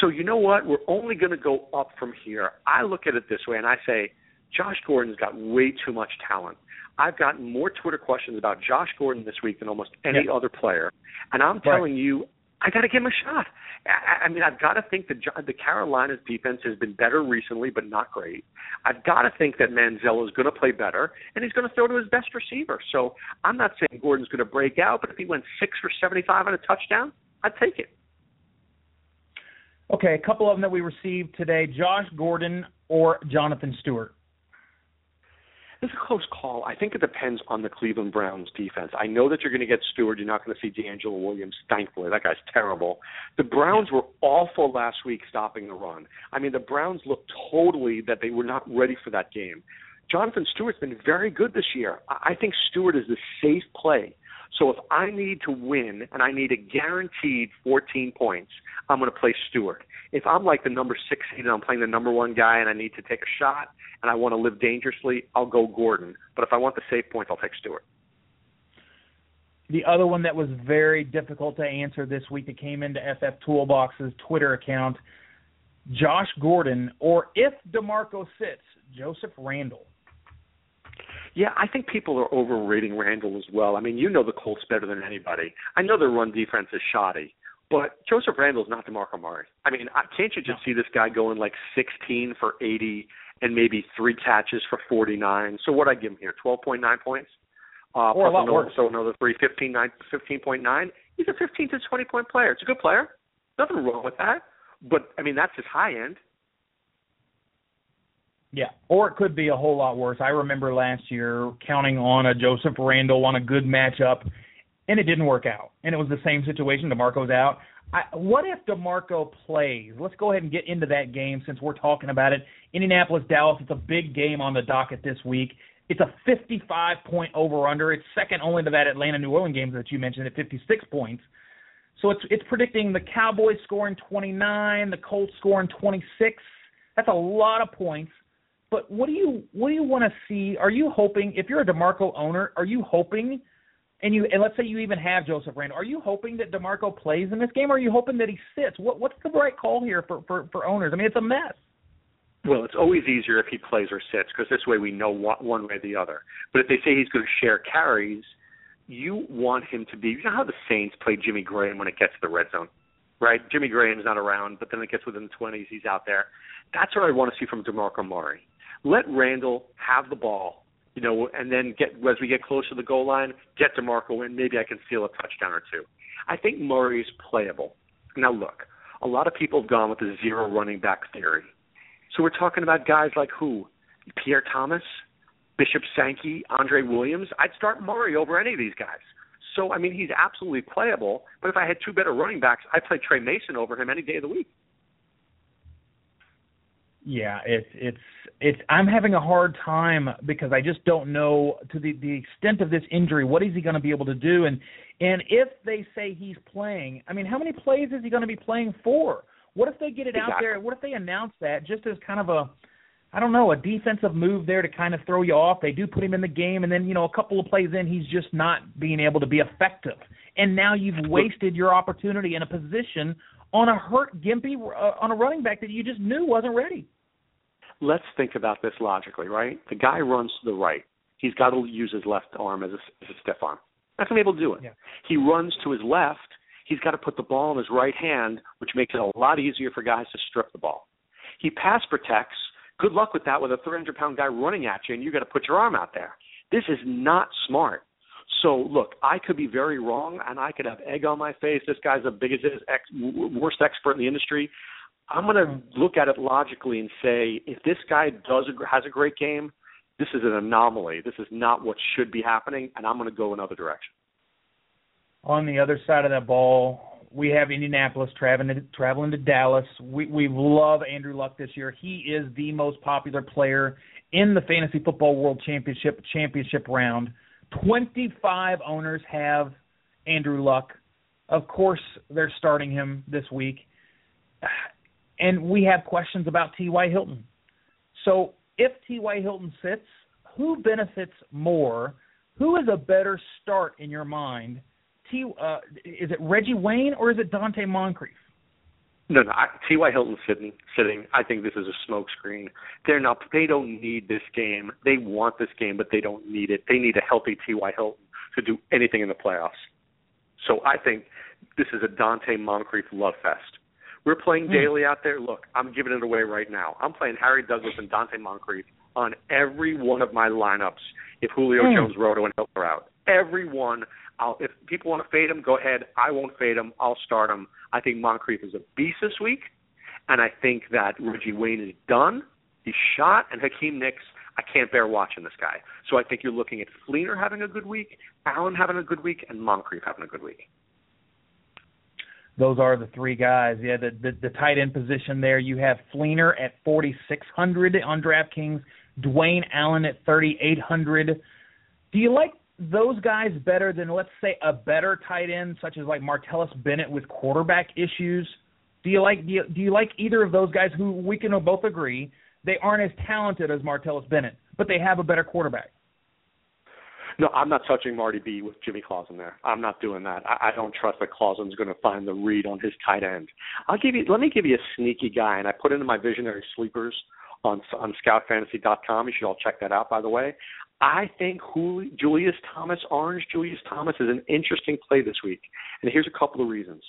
[0.00, 0.66] So you know what?
[0.66, 2.52] We're only going to go up from here.
[2.66, 4.12] I look at it this way, and I say,
[4.56, 6.56] Josh Gordon's got way too much talent.
[6.98, 10.32] I've gotten more Twitter questions about Josh Gordon this week than almost any yeah.
[10.32, 10.92] other player,
[11.32, 12.26] and I'm telling you,
[12.62, 13.46] I got to give him a shot.
[13.86, 17.70] I, I mean, I've got to think that the Carolina's defense has been better recently,
[17.70, 18.44] but not great.
[18.84, 21.74] I've got to think that Manziel is going to play better, and he's going to
[21.74, 22.78] throw to his best receiver.
[22.92, 25.90] So I'm not saying Gordon's going to break out, but if he went six for
[26.00, 27.88] 75 on a touchdown, I'd take it.
[29.92, 34.14] Okay, a couple of them that we received today: Josh Gordon or Jonathan Stewart.
[35.80, 36.62] This is a close call.
[36.64, 38.90] I think it depends on the Cleveland Browns defense.
[38.98, 40.18] I know that you're going to get Stewart.
[40.18, 41.56] You're not going to see DeAngelo Williams.
[41.70, 42.98] Thankfully, that guy's terrible.
[43.38, 46.06] The Browns were awful last week stopping the run.
[46.34, 49.62] I mean, the Browns looked totally that they were not ready for that game.
[50.10, 52.00] Jonathan Stewart's been very good this year.
[52.10, 54.14] I think Stewart is the safe play.
[54.58, 58.50] So if I need to win and I need a guaranteed 14 points,
[58.88, 59.84] I'm going to play Stewart.
[60.12, 62.68] If I'm like the number six seed and I'm playing the number one guy and
[62.68, 63.68] I need to take a shot
[64.02, 66.14] and I want to live dangerously, I'll go Gordon.
[66.34, 67.84] But if I want the safe points, I'll take Stewart.
[69.70, 73.38] The other one that was very difficult to answer this week that came into FF
[73.46, 74.96] Toolbox's Twitter account,
[75.92, 78.62] Josh Gordon, or if DeMarco sits,
[78.96, 79.86] Joseph Randle.
[81.34, 83.76] Yeah, I think people are overrating Randle as well.
[83.76, 85.54] I mean, you know the Colts better than anybody.
[85.76, 87.34] I know their run defense is shoddy,
[87.70, 89.46] but Joseph Randle's not DeMarco Murray.
[89.64, 90.64] I mean, can't you just no.
[90.64, 93.06] see this guy going like 16 for 80
[93.42, 95.58] and maybe three catches for 49?
[95.64, 97.30] So what I give him here, 12.9 points.
[97.94, 98.72] Uh, or a lot another, worse.
[98.76, 100.86] So another three, 15, 9, 15.9.
[101.16, 102.52] He's a 15 to 20 point player.
[102.52, 103.08] It's a good player.
[103.58, 104.42] Nothing wrong with that.
[104.88, 106.16] But I mean, that's his high end.
[108.52, 110.18] Yeah, or it could be a whole lot worse.
[110.20, 114.28] I remember last year counting on a Joseph Randle on a good matchup,
[114.88, 115.70] and it didn't work out.
[115.84, 116.90] And it was the same situation.
[116.90, 117.58] DeMarco's out.
[117.92, 119.92] I, what if DeMarco plays?
[119.98, 122.42] Let's go ahead and get into that game since we're talking about it.
[122.72, 123.58] Indianapolis, Dallas.
[123.60, 125.52] It's a big game on the docket this week.
[125.88, 127.92] It's a 55 point over under.
[127.92, 131.22] It's second only to that Atlanta New Orleans game that you mentioned at 56 points.
[132.00, 136.42] So it's it's predicting the Cowboys scoring 29, the Colts scoring 26.
[136.96, 138.12] That's a lot of points.
[138.70, 140.56] But what do you what do you want to see?
[140.56, 143.40] Are you hoping if you're a DeMarco owner, are you hoping
[144.02, 146.96] and you and let's say you even have Joseph Randle, are you hoping that DeMarco
[146.96, 148.78] plays in this game or are you hoping that he sits?
[148.78, 150.92] What what's the right call here for for, for owners?
[150.92, 151.54] I mean, it's a mess.
[152.44, 155.66] Well, it's always easier if he plays or sits because this way we know one
[155.68, 156.20] way or the other.
[156.52, 158.24] But if they say he's going to share carries,
[158.86, 160.10] you want him to be.
[160.10, 162.68] You know how the Saints play Jimmy Graham when it gets to the red zone,
[163.20, 163.40] right?
[163.50, 166.26] Jimmy Graham's not around, but then it gets within the 20s, he's out there.
[166.72, 168.40] That's what I want to see from DeMarco Murray.
[168.84, 170.64] Let Randle have the ball,
[170.94, 174.24] you know, and then get as we get closer to the goal line, get DeMarco
[174.24, 174.34] in.
[174.34, 175.84] Maybe I can steal a touchdown or two.
[176.28, 177.74] I think Murray's playable.
[178.16, 178.66] Now look,
[179.02, 181.42] a lot of people have gone with the zero running back theory.
[182.16, 183.66] So we're talking about guys like who?
[184.24, 184.82] Pierre Thomas,
[185.58, 187.28] Bishop Sankey, Andre Williams.
[187.38, 189.00] I'd start Murray over any of these guys.
[189.56, 191.24] So I mean, he's absolutely playable.
[191.42, 194.02] But if I had two better running backs, I'd play Tre Mason over him any
[194.02, 194.48] day of the week.
[197.04, 197.98] Yeah, it's it's
[198.40, 198.60] it's.
[198.68, 202.70] I'm having a hard time because I just don't know to the the extent of
[202.70, 203.24] this injury.
[203.24, 204.44] What is he going to be able to do?
[204.44, 204.60] And
[205.00, 208.26] and if they say he's playing, I mean, how many plays is he going to
[208.26, 209.24] be playing for?
[209.54, 210.34] What if they get it exactly.
[210.34, 210.60] out there?
[210.60, 212.50] What if they announce that just as kind of a,
[213.12, 215.60] I don't know, a defensive move there to kind of throw you off?
[215.60, 217.70] They do put him in the game, and then you know a couple of plays
[217.72, 219.96] in, he's just not being able to be effective,
[220.36, 223.16] and now you've wasted your opportunity in a position
[223.52, 226.86] on a hurt gimpy uh, on a running back that you just knew wasn't ready.
[227.80, 229.58] Let's think about this logically, right?
[229.70, 230.84] The guy runs to the right.
[231.18, 233.58] He's got to use his left arm as a, as a stiff arm.
[233.98, 234.60] Not going to be able to do it.
[234.62, 234.70] Yeah.
[235.08, 236.18] He runs to his left
[236.70, 239.38] he's got to put the ball in his right hand, which makes it a lot
[239.38, 240.86] easier for guys to strip the ball.
[241.40, 242.36] He pass protects.
[242.78, 245.18] Good luck with that with a 300 pound guy running at you, and you got
[245.18, 246.14] to put your arm out there.
[246.50, 247.82] This is not smart.
[248.42, 251.62] So look, I could be very wrong, and I could have egg on my face.
[251.66, 254.50] This guy's the biggest, ex, worst expert in the industry.
[255.08, 258.90] I'm going to look at it logically and say, if this guy does has a
[258.90, 259.52] great game,
[259.98, 261.00] this is an anomaly.
[261.04, 263.92] This is not what should be happening, and I'm going to go another direction
[265.24, 266.80] on the other side of that ball,
[267.12, 269.66] we have Indianapolis traveling to, traveling to Dallas.
[269.82, 271.74] We we love Andrew Luck this year.
[271.80, 273.76] He is the most popular player
[274.12, 277.10] in the Fantasy Football World Championship championship round.
[277.62, 279.52] 25 owners have
[280.06, 280.72] Andrew Luck.
[281.28, 283.58] Of course, they're starting him this week.
[285.18, 286.88] And we have questions about T.Y.
[286.88, 287.24] Hilton.
[288.04, 289.20] So, if T.Y.
[289.20, 289.86] Hilton sits,
[290.36, 291.94] who benefits more?
[292.38, 294.60] Who is a better start in your mind
[295.10, 295.24] T.
[295.40, 298.14] Uh, is it Reggie Wayne or is it Donte Moncrief?
[299.10, 299.32] No, no.
[299.68, 299.90] T.Y.
[299.90, 300.52] Hilton sitting.
[300.76, 301.04] Sitting.
[301.12, 302.46] I think this is a smokescreen.
[302.86, 303.18] They're not.
[303.32, 304.70] They don't need this game.
[304.84, 306.62] They want this game, but they don't need it.
[306.68, 307.72] They need a healthy T.Y.
[307.76, 308.00] Hilton
[308.36, 309.50] to do anything in the playoffs.
[310.46, 311.04] So I think
[311.58, 313.58] this is a Donte Moncrief love fest.
[314.04, 314.52] We're playing mm.
[314.52, 315.20] daily out there.
[315.20, 316.76] Look, I'm giving it away right now.
[316.80, 320.82] I'm playing Harry Douglas and Donte Moncrief on every one of my lineups
[321.20, 321.74] if Julio mm.
[321.74, 322.86] Jones, Roto, and Hill are out.
[323.08, 323.82] Every one
[324.20, 325.86] I'll, if people want to fade him, go ahead.
[325.96, 326.72] I won't fade him.
[326.78, 327.48] I'll start him.
[327.72, 329.40] I think Moncrief is a beast this week,
[330.08, 332.22] and I think that Reggie Wayne is done.
[332.64, 334.02] He's shot, and Hakeem Nicks.
[334.38, 335.56] I can't bear watching this guy.
[335.88, 339.02] So I think you're looking at Fleener having a good week, Allen having a good
[339.02, 340.48] week, and Moncrief having a good week.
[342.38, 343.58] Those are the three guys.
[343.60, 345.38] Yeah, the the, the tight end position there.
[345.38, 348.62] You have Fleener at 4,600 on DraftKings,
[349.00, 351.20] Dwayne Allen at 3,800.
[351.92, 355.86] Do you like those guys better than let's say a better tight end such as
[355.86, 358.28] like Martellus Bennett with quarterback issues?
[358.84, 361.32] Do you like do you, do you like either of those guys who we can
[361.44, 362.10] both agree
[362.44, 365.70] they aren't as talented as Martellus Bennett, but they have a better quarterback?
[367.18, 369.36] No, I'm not touching Marty B with Jimmy Clausen there.
[369.44, 370.22] I'm not doing that.
[370.26, 373.28] I, I don't trust that Clausen's going to find the read on his tight end.
[373.68, 374.04] I'll give you.
[374.08, 376.94] Let me give you a sneaky guy, and I put into my visionary sleepers
[377.44, 379.06] on on ScoutFantasy.com.
[379.06, 380.34] You should all check that out, by the way.
[380.80, 381.40] I think
[381.98, 385.42] Julius Thomas, Orange Julius Thomas, is an interesting play this week,
[385.82, 386.82] and here's a couple of reasons.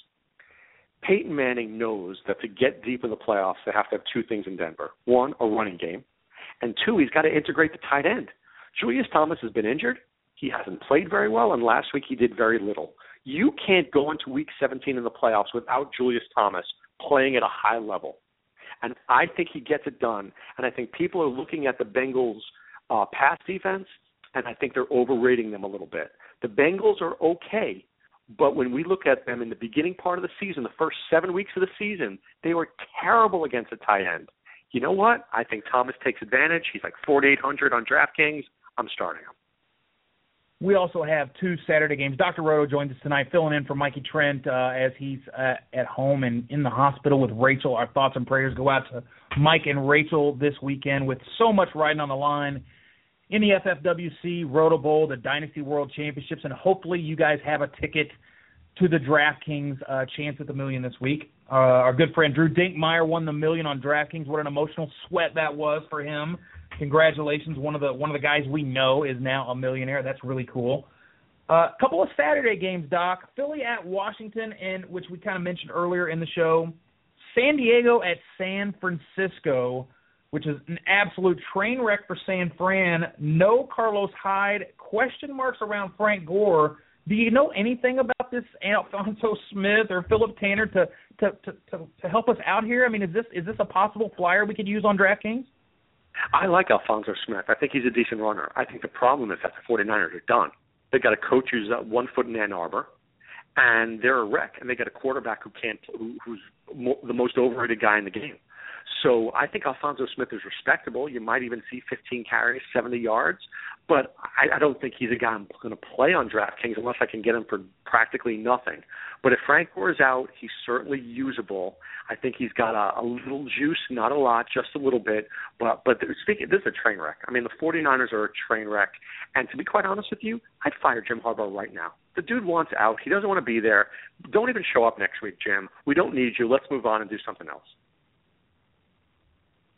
[1.02, 4.24] Peyton Manning knows that to get deep in the playoffs, they have to have two
[4.24, 6.04] things in Denver: one, a running game,
[6.62, 8.30] and two, he's got to integrate the tight end.
[8.80, 9.98] Julius Thomas has been injured.
[10.36, 12.94] He hasn't played very well, and last week he did very little.
[13.24, 16.66] You can't go into Week 17 in the playoffs without Julius Thomas
[17.00, 18.18] playing at a high level.
[18.82, 20.32] And I think he gets it done.
[20.58, 22.40] And I think people are looking at the Bengals'
[22.92, 23.86] uh, pass defense,
[24.36, 26.12] and I think they're overrating them a little bit.
[26.42, 27.86] The Bengals are okay,
[28.38, 30.98] but when we look at them in the beginning part of the season, the first
[31.10, 32.70] seven weeks of the season, they were
[33.02, 34.30] terrible against the tight end.
[34.72, 35.28] You know what?
[35.34, 36.64] I think Thomas takes advantage.
[36.72, 38.44] He's like 4,800 on DraftKings.
[38.78, 39.34] I'm starting him.
[40.62, 42.18] We also have two Saturday games.
[42.18, 42.44] Dr.
[42.44, 46.24] Roto joins us tonight, filling in for Mikey Trent uh, as he's uh, at home
[46.24, 47.76] and in the hospital with Rachel.
[47.76, 49.04] Our thoughts and prayers go out to
[49.40, 52.64] Mike and Rachel this weekend with so much riding on the line
[53.32, 57.70] in the FFWC, Roto Bowl, the Dynasty World Championships, and hopefully you guys have a
[57.80, 58.10] ticket
[58.78, 61.32] to the DraftKings uh, chance at the million this week.
[61.50, 64.28] Uh, our good friend Drew Dinkmeyer won the million on DraftKings.
[64.28, 66.38] What an emotional sweat that was for him.
[66.78, 70.04] Congratulations, one of the one of the guys we know is now a millionaire.
[70.04, 70.88] That's really cool.
[71.50, 73.30] A uh, couple of Saturday games, Doc.
[73.36, 76.72] Philly at Washington, and which we kind of mentioned earlier in the show.
[77.36, 79.88] San Diego at San Francisco
[80.32, 83.04] which is an absolute train wreck for San Fran.
[83.20, 84.66] No Carlos Hyde.
[84.78, 86.78] Question marks around Frank Gore.
[87.08, 90.88] Do you know anything about this Alfonso Smith or Phillip Tanner to,
[91.20, 92.86] to to to to help us out here?
[92.86, 95.46] I mean, is this is this a possible flyer we could use on DraftKings?
[96.34, 97.46] I like Alfonso Smith.
[97.48, 98.52] I think he's a decent runner.
[98.56, 100.52] I think the problem is that the 49ers are done.
[100.92, 102.88] They've got a coach who's uh, one foot in Ann Arbor,
[103.56, 104.56] and they're a wreck.
[104.60, 106.40] And they got a quarterback who can't, who, who's
[106.76, 108.36] mo- the most overrated guy in the game.
[109.04, 111.10] So I think Alfonso Smith is respectable.
[111.10, 113.40] You might even see 15 carries, 70 yards,
[113.88, 116.98] but I, I don't think he's a guy I'm going to play on DraftKings unless
[117.02, 118.82] I can get him for practically nothing.
[119.24, 121.78] But if Frank Gore is out, he's certainly usable.
[122.10, 125.28] I think he's got a, a little juice, not a lot, just a little bit.
[125.60, 127.18] But but speaking, this is a train wreck.
[127.28, 128.90] I mean, the 49ers are a train wreck.
[129.36, 131.94] And to be quite honest with you, I'd fire Jim Harbaugh right now.
[132.16, 132.98] The dude wants out.
[133.04, 133.88] He doesn't want to be there.
[134.32, 135.70] Don't even show up next week, Jim.
[135.86, 136.50] We don't need you.
[136.50, 137.64] Let's move on and do something else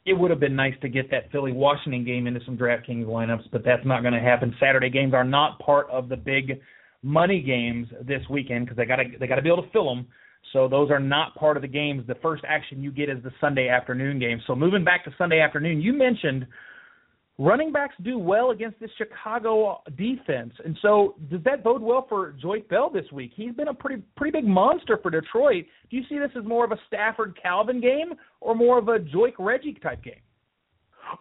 [0.06, 3.50] it would have been nice to get that Philly Washington game into some DraftKings lineups,
[3.52, 4.56] but that's not going to happen.
[4.60, 6.60] Saturday games are not part of the big
[7.02, 9.94] money games this weekend because they got to they got to be able to fill
[9.94, 10.08] them.
[10.52, 12.06] So those are not part of the games.
[12.06, 14.42] The first action you get is the Sunday afternoon game.
[14.46, 16.46] So moving back to Sunday afternoon, you mentioned
[17.40, 20.54] running backs do well against this Chicago defense.
[20.64, 23.32] And so does that bode well for Joique Bell this week?
[23.36, 25.66] He's been a pretty pretty big monster for Detroit.
[25.90, 29.00] Do you see this as more of a Stafford Calvin game or more of a
[29.00, 30.22] Joique Reggie type game?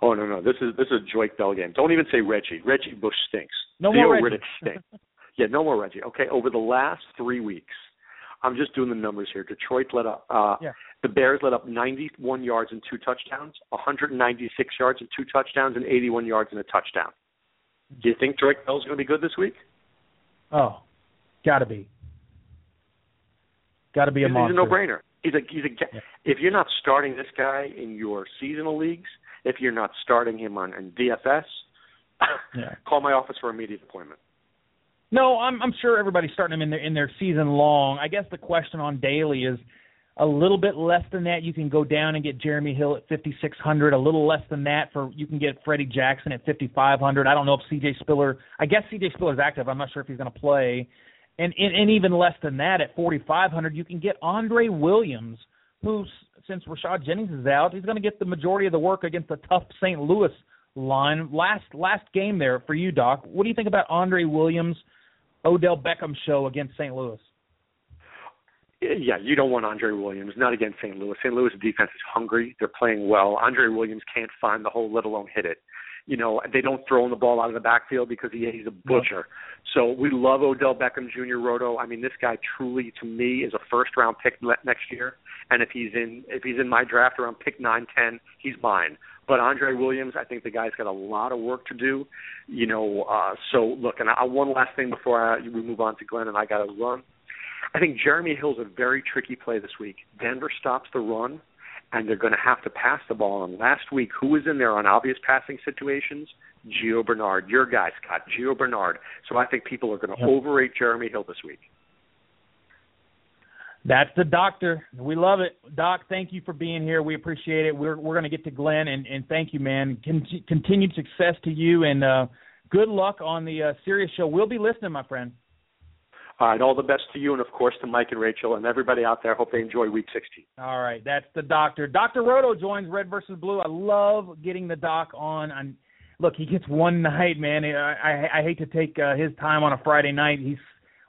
[0.00, 1.72] Oh no no this is this is a Joique Bell game.
[1.74, 2.60] Don't even say Reggie.
[2.64, 3.54] Reggie Bush stinks.
[3.80, 4.36] No Theo more Reggie.
[4.36, 4.82] Riddick stinks.
[5.38, 6.02] yeah, no more Reggie.
[6.02, 7.74] Okay, over the last three weeks,
[8.42, 9.44] I'm just doing the numbers here.
[9.44, 10.26] Detroit let up.
[10.30, 10.72] Uh, yeah.
[11.02, 15.84] The Bears let up 91 yards and two touchdowns, 196 yards and two touchdowns, and
[15.84, 17.10] 81 yards and a touchdown.
[18.02, 19.54] Do you think Joique Bell's going to be good this week?
[20.52, 20.80] Oh,
[21.44, 21.88] got to be.
[23.94, 24.52] Got to be a he's, monster.
[24.52, 24.98] He's a no-brainer.
[25.22, 25.68] He's a he's a.
[25.94, 26.00] Yeah.
[26.24, 29.08] If you're not starting this guy in your seasonal leagues,
[29.44, 31.44] if you're not starting him on in DFS,
[32.56, 32.74] yeah.
[32.86, 34.20] call my office for immediate appointment.
[35.10, 37.98] No, I'm I'm sure everybody's starting him in their in their season long.
[37.98, 39.58] I guess the question on daily is
[40.18, 41.42] a little bit less than that.
[41.42, 43.94] You can go down and get Jeremy Hill at 5600.
[43.94, 47.26] A little less than that for you can get Freddie Jackson at 5500.
[47.26, 48.38] I don't know if CJ Spiller.
[48.60, 49.68] I guess CJ Spiller is active.
[49.68, 50.88] I'm not sure if he's going to play.
[51.38, 55.38] And, and and even less than that at 4500, you can get Andre Williams,
[55.82, 56.04] who
[56.46, 59.28] since Rashad Jennings is out, he's going to get the majority of the work against
[59.28, 59.98] the tough St.
[59.98, 60.30] Louis
[60.74, 61.30] line.
[61.32, 63.24] Last last game there for you, Doc.
[63.24, 64.76] What do you think about Andre Williams?
[65.44, 66.94] Odell Beckham show against St.
[66.94, 67.18] Louis.
[68.82, 70.98] Yeah, you don't want Andre Williams, not against St.
[70.98, 71.14] Louis.
[71.22, 71.32] St.
[71.32, 72.56] Louis defense is hungry.
[72.58, 73.38] They're playing well.
[73.40, 75.58] Andre Williams can't find the hole, let alone hit it.
[76.06, 78.72] You know, they don't throw the ball out of the backfield because he, he's a
[78.72, 79.28] butcher.
[79.72, 81.36] So we love Odell Beckham Jr.
[81.36, 81.78] Roto.
[81.78, 85.14] I mean, this guy truly, to me, is a first round pick next year.
[85.50, 88.98] And if he's in, if he's in my draft around pick nine, ten, he's mine.
[89.28, 92.06] But Andre Williams, I think the guy's got a lot of work to do.
[92.48, 95.96] You know, uh, so look, and I, one last thing before I, we move on
[95.98, 97.04] to Glenn, and I got to run.
[97.74, 99.96] I think Jeremy Hill's a very tricky play this week.
[100.20, 101.40] Denver stops the run,
[101.92, 103.44] and they're going to have to pass the ball.
[103.44, 106.28] And last week, who was in there on obvious passing situations?
[106.66, 108.98] Gio Bernard, your guy, Scott, Gio Bernard.
[109.28, 110.28] So I think people are going to yep.
[110.28, 111.58] overrate Jeremy Hill this week.
[113.84, 114.86] That's the doctor.
[114.96, 116.02] We love it, Doc.
[116.08, 117.02] Thank you for being here.
[117.02, 117.76] We appreciate it.
[117.76, 119.98] We're we're going to get to Glenn and and thank you, man.
[120.04, 122.26] Con- continued success to you and uh,
[122.70, 124.28] good luck on the uh, Sirius show.
[124.28, 125.32] We'll be listening, my friend.
[126.40, 128.66] All right, all the best to you and of course to Mike and Rachel and
[128.66, 129.34] everybody out there.
[129.34, 130.44] Hope they enjoy Week 16.
[130.58, 131.86] All right, that's the doctor.
[131.86, 132.22] Dr.
[132.22, 133.60] Roto joins Red versus Blue.
[133.60, 135.52] I love getting the doc on.
[135.52, 135.76] on
[136.18, 137.64] look, he gets one night, man.
[137.64, 140.38] I I, I hate to take uh, his time on a Friday night.
[140.40, 140.58] He's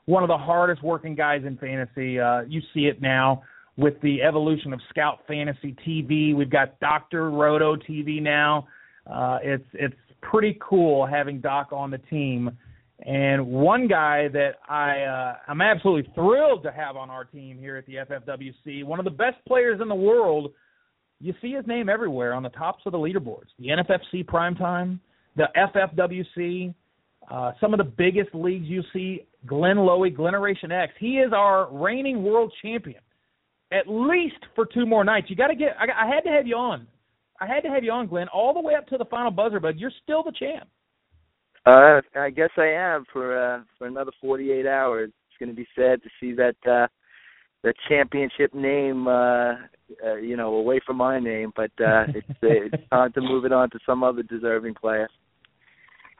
[0.06, 2.20] one of the hardest working guys in fantasy.
[2.20, 3.42] Uh, you see it now
[3.76, 6.34] with the evolution of Scout Fantasy TV.
[6.34, 8.68] We've got Doctor Roto TV now.
[9.06, 12.50] Uh, it's it's pretty cool having Doc on the team.
[13.04, 17.76] And one guy that I uh, I'm absolutely thrilled to have on our team here
[17.76, 20.52] at the FFWC, one of the best players in the world.
[21.20, 23.48] You see his name everywhere on the tops of the leaderboards.
[23.58, 24.98] The NFFC Primetime,
[25.36, 26.74] the FFWC,
[27.30, 29.26] uh, some of the biggest leagues you see.
[29.46, 30.94] Glenn Lowy, Generation X.
[30.98, 33.00] He is our reigning world champion,
[33.70, 35.28] at least for two more nights.
[35.28, 35.76] You got to get.
[35.78, 36.86] I, I had to have you on.
[37.38, 39.60] I had to have you on, Glenn, all the way up to the final buzzer,
[39.60, 40.68] but you're still the champ.
[41.66, 45.10] Uh, I guess I am for uh, for another 48 hours.
[45.28, 46.88] It's going to be sad to see that uh,
[47.62, 49.54] the championship name, uh,
[50.04, 51.52] uh, you know, away from my name.
[51.56, 55.08] But uh, it's it's time to move it on to some other deserving player.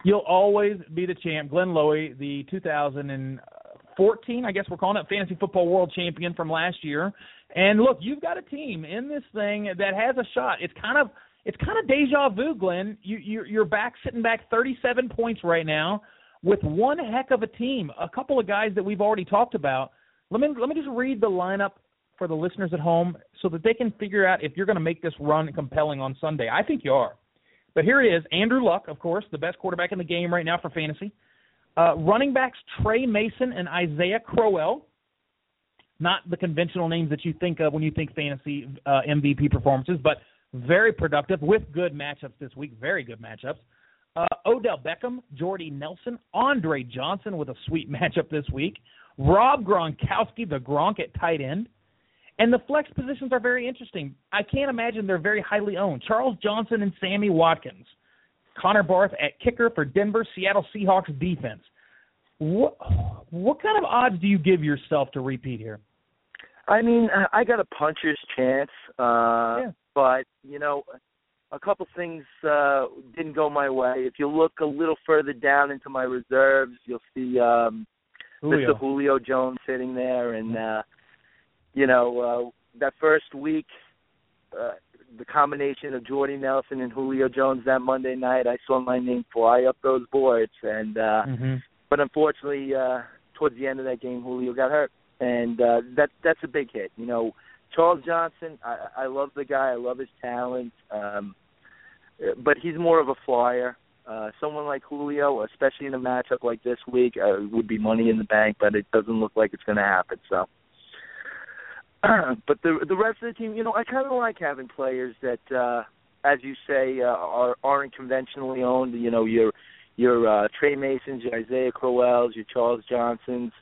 [0.03, 5.35] You'll always be the champ, Glenn Lowy, the 2014, I guess we're calling it Fantasy
[5.41, 7.11] Football World Champion from last year.
[7.57, 10.59] And look, you've got a team in this thing that has a shot.
[10.61, 11.09] It's kind of
[11.45, 12.97] it's kind of deja vu, Glenn.
[13.03, 16.03] You, you you're back sitting back 37 points right now
[16.43, 17.91] with one heck of a team.
[18.01, 19.93] A couple of guys that we've already talked about.
[20.31, 21.73] Let me let me just read the lineup
[22.17, 24.81] for the listeners at home so that they can figure out if you're going to
[24.81, 26.49] make this run compelling on Sunday.
[26.51, 27.17] I think you are.
[27.75, 30.45] But here it is: Andrew Luck, of course, the best quarterback in the game right
[30.45, 31.13] now for fantasy.
[31.77, 34.87] Uh, running backs Tre Mason and Isaiah Crowell
[36.01, 39.97] not the conventional names that you think of when you think fantasy uh, MVP performances,
[40.03, 40.19] but
[40.55, 42.73] very productive with good matchups this week.
[42.81, 43.59] Very good matchups.
[44.17, 48.77] Uh, Odell Beckham, Jordy Nelson, Andre Johnson with a sweet matchup this week.
[49.19, 51.69] Rob Gronkowski, the Gronk at tight end.
[52.39, 54.15] And the flex positions are very interesting.
[54.33, 56.03] I can't imagine they're very highly owned.
[56.03, 57.87] Charles Johnson and Sammy Watkins.
[58.61, 61.63] Connor Barth at kicker for Denver Seattle Seahawks defense.
[62.39, 62.77] What
[63.31, 65.81] what kind of odds do you give yourself to repeat here?
[66.67, 69.71] I mean, I got a puncher's chance, uh, yeah.
[69.95, 70.83] But you know,
[71.53, 72.87] a couple things uh,
[73.17, 73.95] didn't go my way.
[73.99, 77.87] If you look a little further down into my reserves, you'll see um,
[78.41, 78.75] Julio.
[78.75, 78.79] Mr.
[78.79, 80.83] Julio Jones sitting there, and uh,
[81.75, 83.67] you know uh, that first week,
[84.59, 84.73] uh,
[85.19, 89.25] the combination of Jordy Nelson and Julio Jones that Monday night, I saw my name
[89.33, 91.55] fly up those boards, and uh, mm-hmm
[91.95, 93.03] but unfortunately, uh,
[93.35, 94.91] towards the end of that game, Julio got hurt,
[95.21, 96.91] and uh, that that's a big hit.
[96.97, 97.31] You know,
[97.75, 101.35] Charles Johnson, I, I love the guy, I love his talent, um,
[102.39, 103.77] but he's more of a flyer.
[104.07, 108.11] Uh, someone like Julio, especially in a matchup like this week, uh, would be money
[108.11, 110.18] in the bank, but it doesn't look like it's going to happen.
[110.29, 110.47] So,
[112.47, 115.16] but the the rest of the team, you know, I kind of like having players
[115.22, 115.85] that, uh,
[116.22, 118.93] as you say, uh, are aren't conventionally owned.
[118.93, 119.53] You know, you're
[119.97, 123.53] your uh, Tre Masons, your Isaiah Crowells, your Charles Johnsons.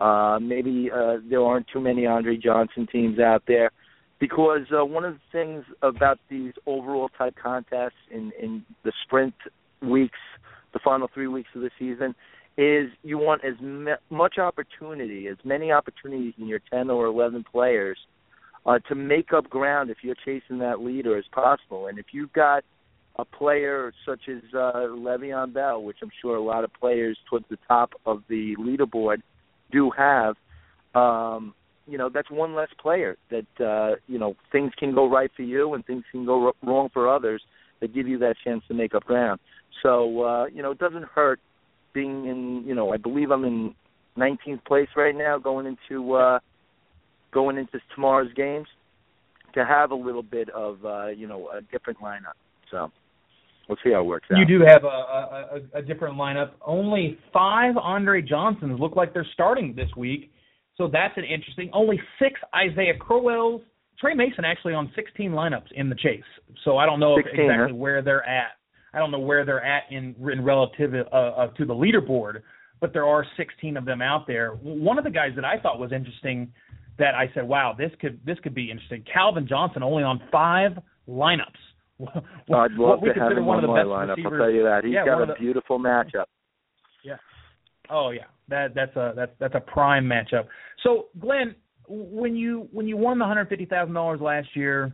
[0.00, 3.70] Uh, maybe uh, there aren't too many Andre Johnson teams out there
[4.20, 9.34] because uh, one of the things about these overall type contests in, in the sprint
[9.82, 10.18] weeks,
[10.72, 12.14] the final three weeks of the season,
[12.56, 17.44] is you want as me- much opportunity, as many opportunities in your 10 or 11
[17.50, 17.98] players
[18.66, 21.86] uh, to make up ground if you're chasing that leader as possible.
[21.86, 22.64] And if you've got–
[23.18, 27.46] a player such as uh, Le'Veon Bell, which I'm sure a lot of players towards
[27.50, 29.22] the top of the leaderboard
[29.70, 30.36] do have,
[30.94, 31.54] um,
[31.86, 35.42] you know, that's one less player that uh, you know things can go right for
[35.42, 37.42] you and things can go wrong for others
[37.80, 39.40] that give you that chance to make up ground.
[39.82, 41.40] So uh, you know, it doesn't hurt
[41.94, 42.64] being in.
[42.66, 43.74] You know, I believe I'm in
[44.16, 46.40] 19th place right now, going into uh,
[47.32, 48.66] going into tomorrow's games
[49.54, 52.36] to have a little bit of uh, you know a different lineup.
[52.70, 52.90] So
[53.68, 54.38] we'll see how it works out.
[54.38, 56.52] You do have a, a, a different lineup.
[56.66, 60.32] Only five Andre Johnsons look like they're starting this week,
[60.76, 61.70] so that's an interesting.
[61.72, 63.62] Only six Isaiah Crowells.
[64.00, 66.22] Tre Mason actually on 16 lineups in the chase,
[66.64, 67.74] so I don't know 16, exactly huh?
[67.74, 68.52] where they're at.
[68.94, 72.42] I don't know where they're at in in relative uh, uh, to the leaderboard,
[72.80, 74.52] but there are 16 of them out there.
[74.62, 76.52] One of the guys that I thought was interesting
[76.98, 80.78] that I said, "Wow, this could this could be interesting." Calvin Johnson only on five
[81.08, 81.58] lineups.
[82.00, 84.16] I'd love to have him on my lineup.
[84.16, 84.32] Receivers.
[84.32, 84.80] I'll tell you that.
[84.84, 86.26] He's yeah, got a the, beautiful matchup.
[87.04, 87.16] Yeah.
[87.90, 88.24] Oh yeah.
[88.48, 90.46] That that's a that's that's a prime matchup.
[90.84, 91.54] So Glenn,
[91.88, 94.92] when you when you won the hundred fifty thousand dollars last year,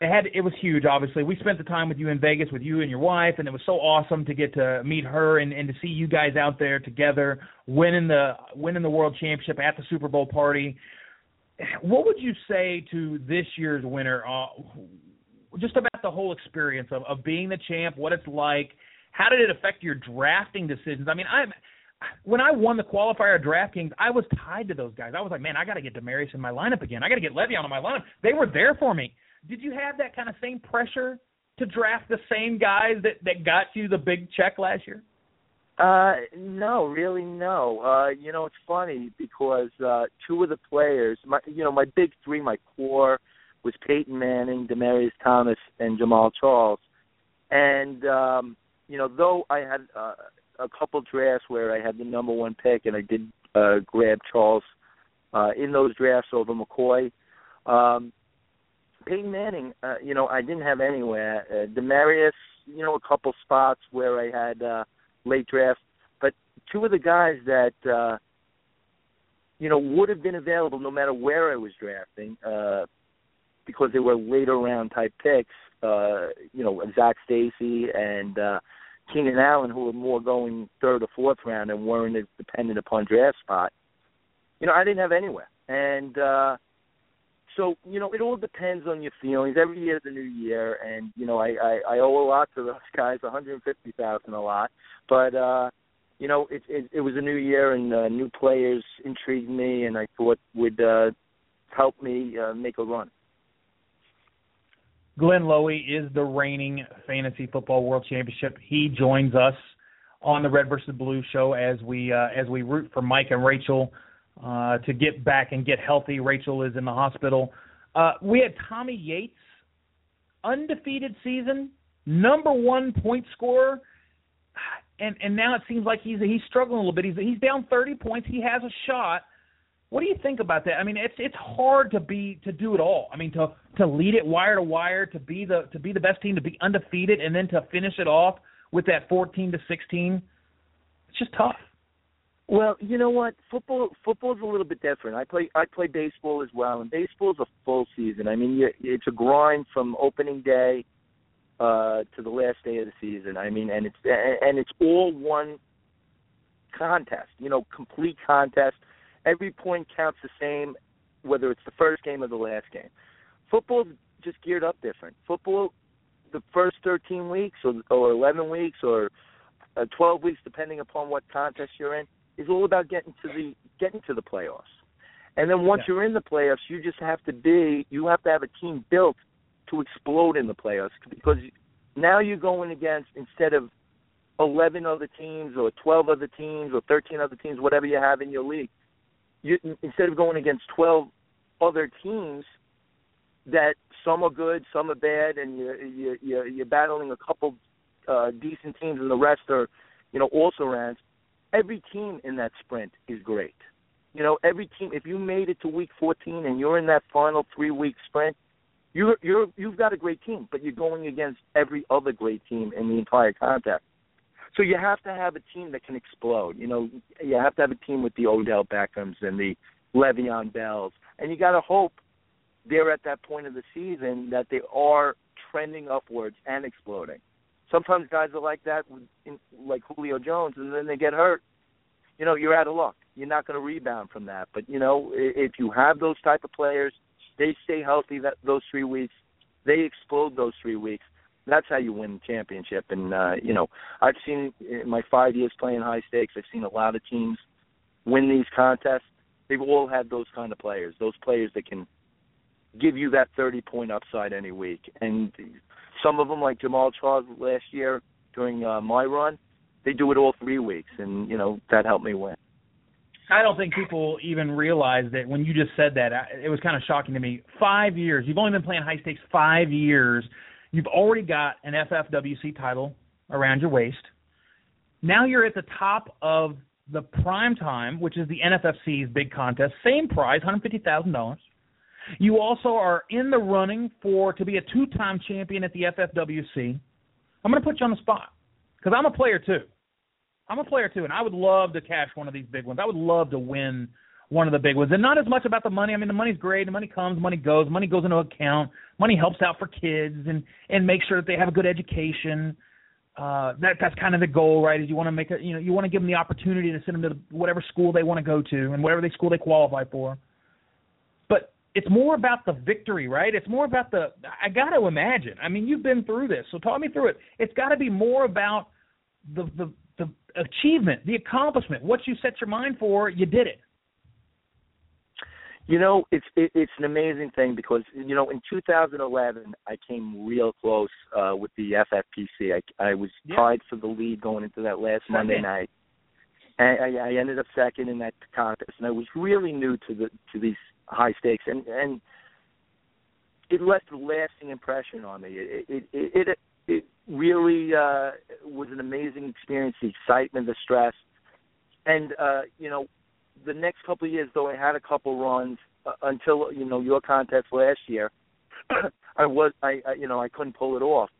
[0.00, 0.84] it had it was huge.
[0.84, 3.48] Obviously, we spent the time with you in Vegas with you and your wife, and
[3.48, 6.36] it was so awesome to get to meet her and and to see you guys
[6.36, 10.76] out there together winning the winning the world championship at the Super Bowl party.
[11.82, 14.24] What would you say to this year's winner?
[14.26, 14.46] Uh,
[15.58, 18.70] just about the whole experience of, of being the champ, what it's like.
[19.12, 21.06] How did it affect your drafting decisions?
[21.08, 21.52] I mean, I'm
[22.24, 25.12] when I won the qualifier at DraftKings, I was tied to those guys.
[25.16, 27.02] I was like, man, I got to get Demaryius in my lineup again.
[27.02, 28.02] I got to get Le'Veon in my lineup.
[28.22, 29.14] They were there for me.
[29.48, 31.18] Did you have that kind of same pressure
[31.58, 35.02] to draft the same guys that that got you the big check last year?
[35.78, 37.80] Uh, no, really, no.
[37.80, 41.84] Uh, you know, it's funny because uh, two of the players, my, you know, my
[41.96, 43.18] big three, my core
[43.64, 46.80] was Peyton Manning, Demaryius Thomas, and Jamaal Charles.
[47.50, 48.56] And um,
[48.88, 50.14] you know, though I had uh,
[50.58, 54.18] a couple drafts where I had the number one pick, and I did uh, grab
[54.30, 54.62] Charles
[55.32, 57.10] uh, in those drafts over McCoy.
[57.66, 58.12] Um,
[59.06, 61.46] Peyton Manning, uh, you know, I didn't have anywhere.
[61.50, 62.32] Uh, Demaryius,
[62.66, 64.84] you know, a couple spots where I had uh,
[65.24, 65.80] late draft,
[66.20, 66.32] but
[66.72, 68.18] two of the guys that uh,
[69.58, 72.86] you know would have been available no matter where I was drafting, uh,
[73.66, 75.50] because they were later round type picks.
[75.82, 78.58] Uh, you know, Zac Stacy and uh,
[79.12, 83.04] Keenan Allen, who were more going third or fourth round and weren't as dependent upon
[83.04, 83.72] draft spot.
[84.60, 86.56] You know, I didn't have anywhere, and uh,
[87.56, 89.56] so you know, it all depends on your feelings.
[89.60, 92.48] Every year is a new year, and you know, I I, I owe a lot
[92.54, 94.70] to those guys, one hundred fifty thousand a lot,
[95.08, 95.34] but.
[95.34, 95.70] uh
[96.18, 99.84] you know, it, it it was a new year and uh, new players intrigued me,
[99.84, 101.10] and I thought would uh,
[101.76, 103.10] help me uh, make a run.
[105.18, 108.58] Glenn Lowy is the reigning fantasy football world championship.
[108.66, 109.54] He joins us
[110.22, 113.44] on the Red versus Blue show as we uh, as we root for Mike and
[113.44, 113.92] Rachel
[114.42, 116.18] uh, to get back and get healthy.
[116.18, 117.52] Rachel is in the hospital.
[117.94, 119.36] Uh, we had Tommy Yates,
[120.42, 121.70] undefeated season,
[122.06, 123.80] number one point scorer,
[124.98, 127.04] and and now it seems like he's he's struggling a little bit.
[127.04, 128.26] He's he's down 30 points.
[128.28, 129.22] He has a shot
[129.90, 130.74] what do you think about that?
[130.74, 133.08] I mean, it's it's hard to be to do it all.
[133.12, 136.00] I mean, to to lead it wire to wire, to be the to be the
[136.00, 138.38] best team, to be undefeated, and then to finish it off
[138.72, 140.22] with that 14 to 16.
[141.08, 141.54] It's just tough.
[142.46, 143.34] Well, you know what?
[143.50, 145.16] Football football's a little bit different.
[145.16, 148.28] I play I play baseball as well, and baseball's a full season.
[148.28, 150.84] I mean, it's a grind from opening day
[151.60, 153.36] uh to the last day of the season.
[153.36, 155.58] I mean, and it's and it's all one
[156.76, 157.30] contest.
[157.38, 158.76] You know, complete contest
[159.26, 160.74] every point counts the same,
[161.22, 162.90] whether it's the first game or the last game.
[163.50, 163.88] Football's
[164.22, 165.16] just geared up different.
[165.26, 165.72] Football,
[166.32, 169.10] the first 13 weeks or, or 11 weeks or
[169.76, 172.06] uh, 12 weeks, depending upon what contest you're in,
[172.36, 174.62] is all about getting to the getting to the playoffs.
[175.36, 175.94] And then once yeah.
[175.94, 178.84] you're in the playoffs, you just have to be you have to have a team
[178.90, 179.16] built
[179.70, 181.36] to explode in the playoffs because
[181.96, 183.70] now you're going against instead of
[184.40, 188.30] 11 other teams or 12 other teams or 13 other teams, whatever you have in
[188.30, 188.70] your league
[189.44, 191.08] you instead of going against 12
[191.60, 192.44] other teams
[193.46, 193.74] that
[194.04, 197.54] some are good, some are bad, and you you you're, you're battling a couple
[198.08, 199.68] uh, decent teams, and the rest are,
[200.12, 200.96] you know, also rans.
[201.52, 203.54] Every team in that sprint is great.
[204.14, 204.90] You know, every team.
[204.92, 208.36] If you made it to week 14 and you're in that final three week sprint,
[208.94, 212.72] you're you're you've got a great team, but you're going against every other great team
[212.76, 213.82] in the entire contest.
[214.56, 216.58] So you have to have a team that can explode.
[216.58, 216.88] You know,
[217.22, 219.56] you have to have a team with the Odell Beckhams and the
[219.94, 221.92] Le'Veon Bells, and you got to hope
[222.68, 225.16] they're at that point of the season that they are
[225.50, 227.18] trending upwards and exploding.
[227.70, 228.84] Sometimes guys are like that,
[229.58, 231.42] like Julio Jones, and then they get hurt.
[232.18, 232.96] You know, you're out of luck.
[233.16, 234.48] You're not going to rebound from that.
[234.54, 236.92] But you know, if you have those type of players,
[237.38, 239.14] they stay healthy that those three weeks,
[239.66, 241.04] they explode those three weeks
[241.46, 242.86] that's how you win the championship.
[242.90, 243.68] And uh, you know,
[244.00, 247.38] I've seen in my five years playing high stakes, I've seen a lot of teams
[248.04, 249.02] win these contests.
[249.48, 251.86] They've all had those kind of players, those players that can
[252.80, 254.80] give you that 30 point upside any week.
[255.00, 255.32] And
[256.02, 258.02] some of them, like Jamaal Charles last year
[258.34, 259.38] during uh, my run,
[259.84, 262.36] they do it all three weeks, and you know that helped me win.
[263.30, 266.76] I don't think people even realize that when you just said that, it was kind
[266.76, 267.42] of shocking to me.
[267.58, 268.24] Five years.
[268.28, 270.24] You've only been playing high stakes five years,
[270.74, 272.96] You've already got an FFWC title
[273.30, 273.96] around your waist.
[275.02, 276.56] Now you're at the top of
[276.90, 281.36] the prime time, which is the NFFC's big contest, same prize, $150,000.
[282.18, 286.80] You also are in the running for to be a two-time champion at the FFWC.
[287.44, 288.32] I'm going to put you on the spot
[288.76, 289.60] because I'm a player too.
[290.48, 292.80] I'm a player too, and I would love to cash one of these big ones.
[292.82, 293.86] I would love to win
[294.28, 294.90] one of the big ones.
[294.92, 295.94] And not as much about the money.
[295.94, 296.64] I mean, the money's great.
[296.66, 297.68] The money comes, money goes.
[297.70, 298.70] Money goes into account.
[298.98, 302.56] Money helps out for kids and and make sure that they have a good education.
[303.16, 304.80] Uh, that that's kind of the goal, right?
[304.80, 306.72] Is you want to make a you know you want to give them the opportunity
[306.72, 309.30] to send them to whatever school they want to go to and whatever they school
[309.30, 310.18] they qualify for.
[311.28, 313.34] But it's more about the victory, right?
[313.34, 314.12] It's more about the.
[314.42, 315.34] I got to imagine.
[315.42, 317.18] I mean, you've been through this, so talk me through it.
[317.38, 318.68] It's got to be more about
[319.34, 323.60] the the the achievement, the accomplishment, what you set your mind for, you did it.
[325.66, 330.26] You know, it's it, it's an amazing thing because you know in 2011 I came
[330.26, 332.54] real close uh, with the FFPC.
[332.54, 333.36] I I was yeah.
[333.36, 335.14] tied for the lead going into that last second.
[335.14, 335.70] Monday night,
[336.58, 338.72] and I, I ended up second in that contest.
[338.76, 340.56] And I was really new to the to these
[340.86, 342.00] high stakes, and and
[343.48, 345.30] it left a lasting impression on me.
[345.30, 346.38] It it it, it,
[346.68, 348.10] it really uh,
[348.44, 349.76] was an amazing experience.
[349.80, 350.94] The excitement, the stress,
[351.86, 352.86] and uh, you know
[353.44, 356.80] the next couple of years, though I had a couple runs uh, until you know
[356.80, 358.10] your contest last year,
[359.16, 361.10] I was I, I you know I couldn't pull it off.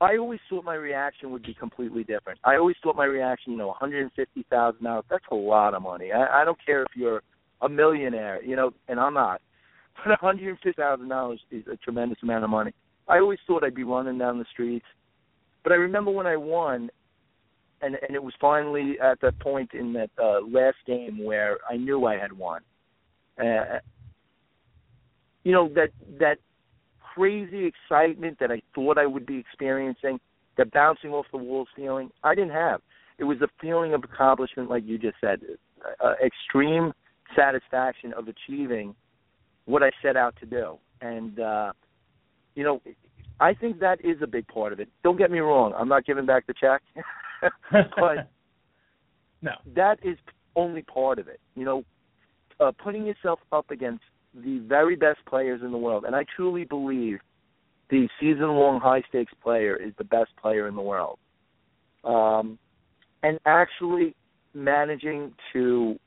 [0.00, 2.38] I always thought my reaction would be completely different.
[2.44, 5.04] I always thought my reaction, you know, one hundred and fifty thousand dollars.
[5.10, 6.12] That's a lot of money.
[6.12, 7.22] I, I don't care if you're
[7.60, 9.40] a millionaire, you know, and I'm not.
[10.04, 12.72] But one hundred and fifty thousand dollars is a tremendous amount of money.
[13.08, 14.86] I always thought I'd be running down the streets,
[15.64, 16.90] but I remember when I won,
[17.82, 21.76] and and it was finally at that point in that uh, last game where I
[21.76, 22.62] knew I had won.
[23.40, 23.78] Uh,
[25.44, 26.38] you know that that
[27.14, 30.20] crazy excitement that I thought I would be experiencing,
[30.56, 32.80] the bouncing off the walls feeling, I didn't have.
[33.18, 35.40] It was a feeling of accomplishment, like you just said,
[36.04, 36.92] uh, extreme
[37.34, 38.94] satisfaction of achieving
[39.64, 41.72] what I set out to do, and uh,
[42.54, 42.80] you know,
[43.40, 44.88] I think that is a big part of it.
[45.02, 46.82] Don't get me wrong; I'm not giving back the check.
[47.72, 48.30] but
[49.42, 50.16] no, that is
[50.56, 51.40] only part of it.
[51.54, 51.84] You know,
[52.60, 54.02] uh, putting yourself up against
[54.34, 57.18] the very best players in the world, and I truly believe
[57.90, 61.18] the season-long high-stakes player is the best player in the world.
[62.04, 62.58] Um,
[63.22, 64.14] and actually
[64.54, 65.98] managing to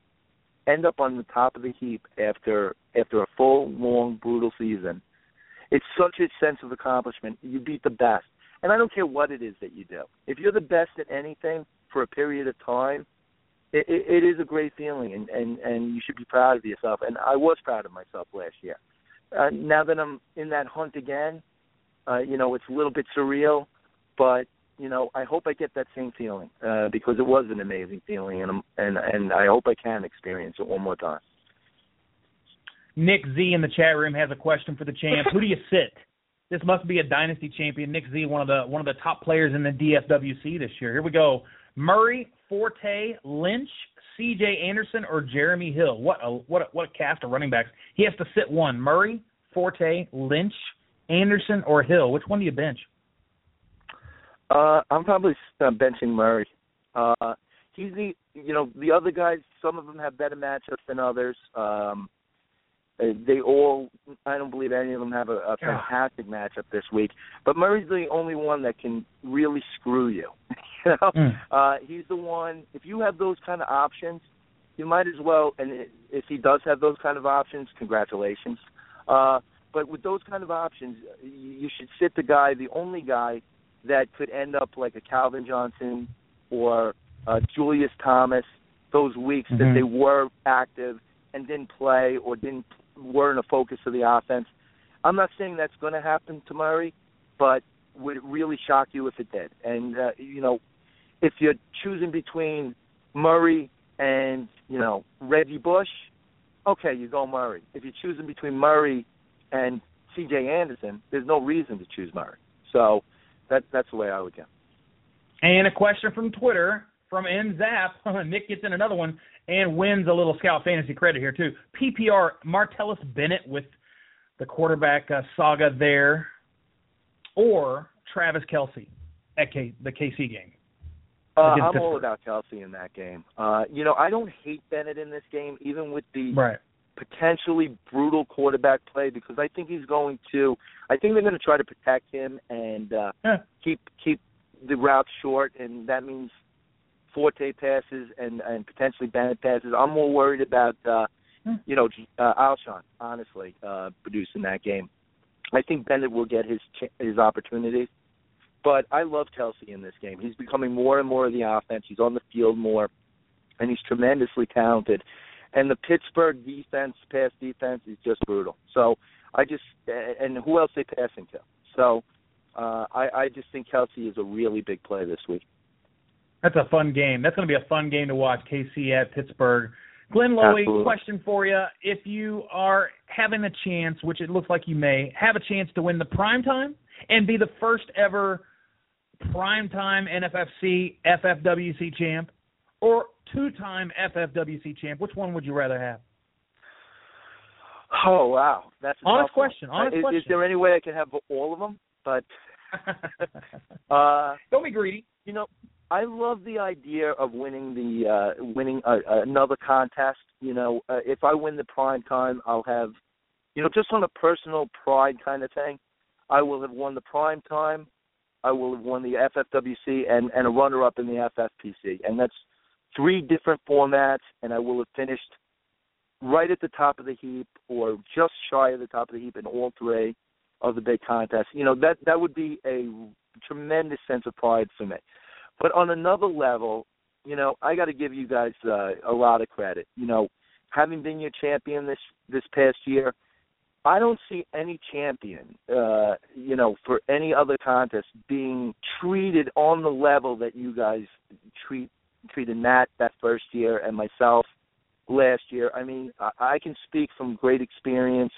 [0.67, 5.01] end up on the top of the heap after after a full, long, brutal season,
[5.71, 7.37] it's such a sense of accomplishment.
[7.41, 8.25] You beat the best.
[8.63, 10.03] And I don't care what it is that you do.
[10.27, 13.05] If you're the best at anything for a period of time,
[13.73, 16.65] it, it, it is a great feeling, and, and and you should be proud of
[16.65, 16.99] yourself.
[17.05, 18.77] And I was proud of myself last year.
[19.37, 21.41] Uh, now that I'm in that hunt again,
[22.07, 23.65] uh, you know it's a little bit surreal,
[24.17, 24.45] but
[24.77, 28.01] you know I hope I get that same feeling uh, because it was an amazing
[28.05, 31.19] feeling, and I'm, and and I hope I can experience it one more time.
[32.97, 35.27] Nick Z in the chat room has a question for the champ.
[35.31, 35.93] Who do you sit?
[36.51, 37.93] This must be a dynasty champion.
[37.93, 40.91] Nick Z, one of the one of the top players in the DFWC this year.
[40.91, 41.43] Here we go.
[41.77, 43.69] Murray, Forte, Lynch,
[44.17, 44.61] C.J.
[44.61, 45.99] Anderson, or Jeremy Hill.
[46.01, 47.69] What a what a, what a cast of running backs.
[47.95, 48.79] He has to sit one.
[48.79, 49.21] Murray,
[49.53, 50.53] Forte, Lynch,
[51.07, 52.11] Anderson, or Hill.
[52.11, 52.79] Which one do you bench?
[54.49, 56.49] Uh, I'm probably benching Murray.
[56.93, 57.33] Uh,
[57.73, 59.39] he's the you know the other guys.
[59.61, 61.37] Some of them have better matchups than others.
[61.55, 62.09] Um,
[63.01, 63.89] they all,
[64.25, 67.11] I don't believe any of them have a, a fantastic matchup this week.
[67.45, 70.29] But Murray's the only one that can really screw you.
[70.85, 71.39] you know, mm.
[71.49, 72.63] uh, he's the one.
[72.73, 74.21] If you have those kind of options,
[74.77, 75.53] you might as well.
[75.57, 78.59] And if he does have those kind of options, congratulations.
[79.07, 79.39] Uh,
[79.73, 83.41] but with those kind of options, you should sit the guy, the only guy
[83.85, 86.07] that could end up like a Calvin Johnson
[86.51, 86.93] or
[87.25, 88.45] uh, Julius Thomas.
[88.93, 89.63] Those weeks mm-hmm.
[89.63, 90.99] that they were active
[91.33, 92.65] and didn't play or didn't
[92.97, 94.47] weren't a focus of the offense.
[95.03, 96.93] I'm not saying that's going to happen to Murray,
[97.39, 97.63] but
[97.95, 99.51] would it really shock you if it did?
[99.63, 100.59] And uh, you know,
[101.21, 102.75] if you're choosing between
[103.13, 103.69] Murray
[103.99, 105.89] and you know Reggie Bush,
[106.67, 107.63] okay, you go Murray.
[107.73, 109.05] If you're choosing between Murray
[109.51, 109.81] and
[110.15, 110.47] C.J.
[110.47, 112.37] Anderson, there's no reason to choose Murray.
[112.71, 113.03] So
[113.49, 114.43] that that's the way I would go.
[115.41, 117.91] And a question from Twitter from NZap.
[118.27, 121.51] Nick gets in another one and wins a little scout fantasy credit here too.
[121.79, 123.65] PPR Martellus Bennett with
[124.39, 126.27] the quarterback uh, saga there,
[127.35, 128.87] or Travis Kelce
[129.37, 130.51] at K- the KC game.
[131.37, 133.23] Uh, I'm all about Kelce in that game.
[133.37, 136.57] Uh, you know, I don't hate Bennett in this game, even with the right.
[136.97, 140.57] potentially brutal quarterback play, because I think he's going to.
[140.89, 143.37] I think they're going to try to protect him and uh, yeah.
[143.63, 144.19] keep keep
[144.67, 146.31] the route short, and that means
[147.13, 149.73] Forte passes and and potentially Bennett passes.
[149.77, 151.07] I'm more worried about uh,
[151.43, 151.55] Hmm.
[151.65, 151.89] you know
[152.19, 154.89] uh, Alshon honestly uh, producing that game.
[155.53, 157.87] I think Bennett will get his ch- his opportunities,
[158.63, 160.19] but I love Kelce in this game.
[160.19, 161.85] He's becoming more and more of the offense.
[161.87, 162.89] He's on the field more,
[163.59, 165.03] and he's tremendously talented.
[165.53, 168.55] And the Pittsburgh defense, pass defense, is just brutal.
[168.73, 168.97] So
[169.33, 171.39] I just and who else they passing to?
[171.75, 172.03] So
[172.55, 175.41] uh, I, I just think Kelce is a really big play this week.
[176.43, 177.21] That's a fun game.
[177.21, 178.39] That's going to be a fun game to watch.
[178.51, 179.71] KC at Pittsburgh.
[180.11, 180.83] Glenn Lowy, Absolutely.
[180.83, 181.63] question for you.
[181.83, 185.69] If you are having a chance, which it looks like you may, have a chance
[185.75, 186.75] to win the prime time
[187.09, 188.41] and be the first ever
[189.33, 192.31] primetime NFFC FFWC champ
[192.81, 194.99] or two-time FFWC champ?
[194.99, 195.99] Which one would you rather have?
[198.05, 199.69] Oh wow, that's a honest question.
[199.69, 199.81] One.
[199.81, 200.17] Honest is, question.
[200.19, 201.77] Is there any way I can have all of them?
[202.05, 202.23] But
[203.93, 205.03] uh, don't be greedy.
[205.25, 205.47] You know,
[205.91, 210.19] I love the idea of winning the uh winning a, another contest.
[210.39, 212.91] You know, uh, if I win the prime time, I'll have,
[213.55, 215.77] you know, just on a personal pride kind of thing.
[216.29, 217.87] I will have won the prime time.
[218.45, 222.17] I will have won the FFWC and and a runner up in the FFPC, and
[222.17, 222.33] that's
[222.95, 224.25] three different formats.
[224.43, 225.35] And I will have finished
[226.21, 229.19] right at the top of the heap or just shy of the top of the
[229.19, 230.15] heap in all three
[230.61, 231.49] of the big contests.
[231.51, 232.87] You know that that would be a
[233.45, 234.95] tremendous sense of pride for me.
[235.61, 236.87] But on another level,
[237.23, 239.87] you know, I got to give you guys uh, a lot of credit.
[239.95, 240.27] You know,
[240.71, 241.99] having been your champion this
[242.29, 243.13] this past year,
[243.85, 249.83] I don't see any champion, uh, you know, for any other contest being treated on
[249.83, 251.03] the level that you guys
[251.67, 251.89] treat
[252.29, 254.45] treated Nat that first year and myself
[255.07, 255.71] last year.
[255.75, 258.33] I mean, I, I can speak from great experience.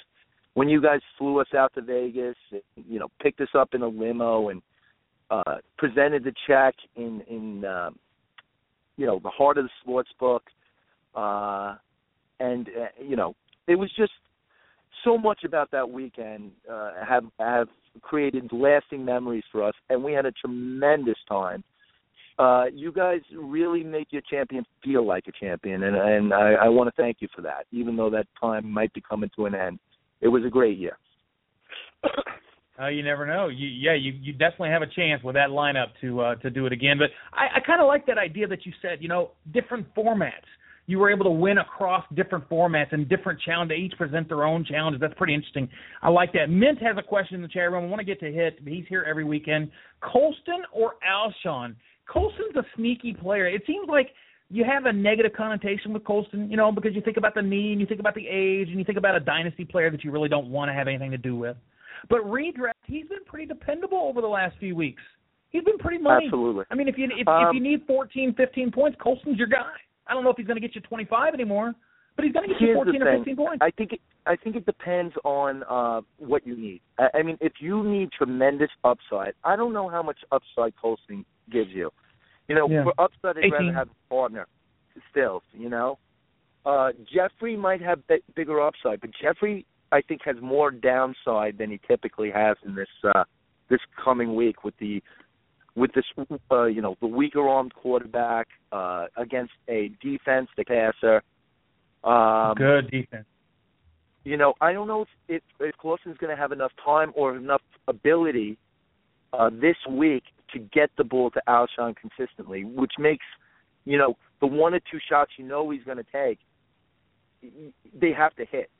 [0.56, 2.36] When you guys flew us out to Vegas,
[2.76, 4.62] you know, picked us up in a limo and
[5.34, 7.98] uh, presented the check in in um,
[8.98, 10.44] you know the heart of the sports book,
[11.16, 11.76] uh,
[12.40, 13.36] and uh, you know
[13.68, 14.12] it was just
[15.04, 17.68] so much about that weekend uh, have have
[18.02, 21.64] created lasting memories for us, and we had a tremendous time.
[22.40, 26.70] Uh, you guys really make your champion feel like a champion, and and I, I
[26.70, 27.66] want to thank you for that.
[27.72, 29.80] Even though that time might be coming to an end,
[30.22, 30.98] it was a great year.
[32.82, 33.50] Uh, you never know.
[33.50, 36.66] You, yeah, you you definitely have a chance with that lineup to uh, to do
[36.66, 36.98] it again.
[36.98, 38.98] But I, I kind of like that idea that you said.
[39.02, 40.32] You know, different formats.
[40.86, 43.78] You were able to win across different formats and different challenges.
[43.78, 45.00] They each present their own challenges.
[45.00, 45.70] That's pretty interesting.
[46.02, 46.50] I like that.
[46.50, 47.86] Mint has a question in the chat room.
[47.86, 48.60] I want to get to hit.
[48.66, 49.72] He's here every weekend.
[50.02, 51.76] Colston or Alshon?
[52.12, 53.48] Colston's a sneaky player.
[53.48, 54.10] It seems like
[54.50, 57.72] you have a negative connotation with Colston, you know, because you think about the knee
[57.72, 60.12] and you think about the age and you think about a dynasty player that you
[60.12, 61.56] really don't want to have anything to do with.
[62.10, 65.02] But redraft, he's been pretty dependable over the last few weeks.
[65.52, 66.26] He's been pretty money.
[66.26, 66.66] Absolutely.
[66.72, 69.72] I mean, if you if, um, if you need 14, 15 points, Colston's your guy.
[70.08, 71.74] I don't know if he's going to get you 25 anymore,
[72.16, 73.60] but he's going to get you 14 or 15 points.
[73.62, 76.82] I think it, I think it depends on uh what you need.
[76.98, 81.24] I, I mean, if you need tremendous upside, I don't know how much upside Colston
[81.52, 81.92] gives you.
[82.48, 82.84] You know, Yeah.
[82.84, 83.52] for upside, I'd 18.
[83.54, 84.48] rather have a partner.
[85.12, 86.00] Still, you know,
[86.66, 91.70] uh Jeffery might have b- bigger upside, but Jeffery, I think, has more downside than
[91.70, 93.24] he typically has in this uh
[93.70, 95.02] this coming week with the
[95.76, 96.06] with this
[96.52, 101.22] uh, you know the weaker armed quarterback uh against a defense, the passer.
[102.04, 103.26] Um, Good defense.
[104.26, 107.38] you know, I don't know if if, if Clausen's going to have enough time or
[107.38, 108.58] enough ability
[109.32, 110.24] uh, this week
[110.54, 113.26] to get the ball to Alshon consistently, which makes
[113.86, 116.40] you know the one or two shots you know he's going to take,
[118.02, 118.72] they have to hit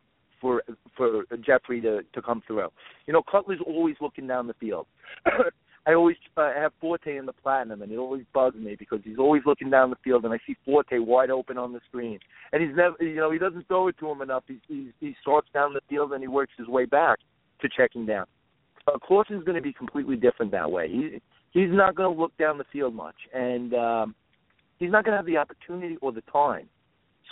[0.44, 0.62] for
[0.96, 2.68] for Jeffery to to come through.
[3.08, 4.86] You know, Cutler's always looking down the field.
[5.86, 9.18] I always uh, have Forte in the platinum, and it always bugs me because he's
[9.18, 12.20] always looking down the field, and I see Forte wide open on the screen,
[12.54, 14.44] and he's never, you know, he doesn't throw it to him enough.
[14.48, 17.20] He he, he starts down the field and he works his way back
[17.62, 18.26] to checking down.
[18.88, 20.90] Uh, Clausen's going to be completely different that way.
[20.90, 21.22] He
[21.52, 24.16] he's not going to look down the field much, and um,
[24.80, 26.70] he's not going to have the opportunity or the time.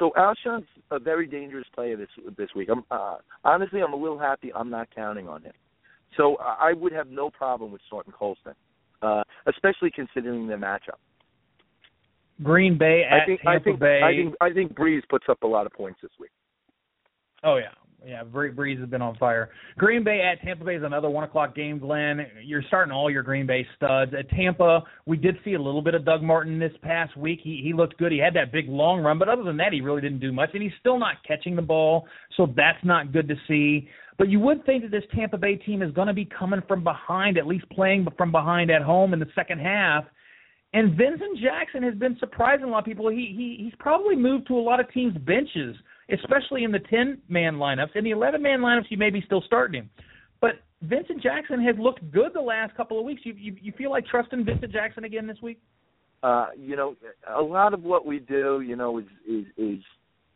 [0.01, 2.69] So Alshon's a very dangerous player this this week.
[2.71, 5.53] I'm uh, honestly, I'm a little happy I'm not counting on him.
[6.17, 8.55] So I would have no problem with starting Colston,
[9.03, 10.97] uh, especially considering the matchup.
[12.41, 14.01] Green Bay at I think Tampa I think Bay.
[14.03, 16.31] I think I think Brees puts up a lot of points this week.
[17.43, 17.69] Oh yeah,
[18.05, 18.23] yeah.
[18.23, 19.49] Bree- Brees has been on fire.
[19.77, 21.79] Green Bay at Tampa Bay is another one o'clock game.
[21.79, 24.83] Glenn, you're starting all your Green Bay studs at Tampa.
[25.05, 27.39] We did see a little bit of Doug Martin this past week.
[27.43, 28.11] He he looked good.
[28.11, 30.49] He had that big long run, but other than that, he really didn't do much.
[30.53, 33.87] And he's still not catching the ball, so that's not good to see.
[34.17, 36.83] But you would think that this Tampa Bay team is going to be coming from
[36.83, 40.05] behind, at least playing from behind at home in the second half.
[40.73, 43.09] And Vincent Jackson has been surprising a lot of people.
[43.09, 45.75] He he he's probably moved to a lot of teams' benches,
[46.13, 47.95] especially in the ten man lineups.
[47.95, 49.89] In the eleven man lineups, you may be still starting him.
[50.39, 53.21] But Vincent Jackson has looked good the last couple of weeks.
[53.23, 55.59] You you, you feel like trusting Vincent Jackson again this week?
[56.23, 56.95] Uh, you know,
[57.27, 59.79] a lot of what we do, you know, is is, is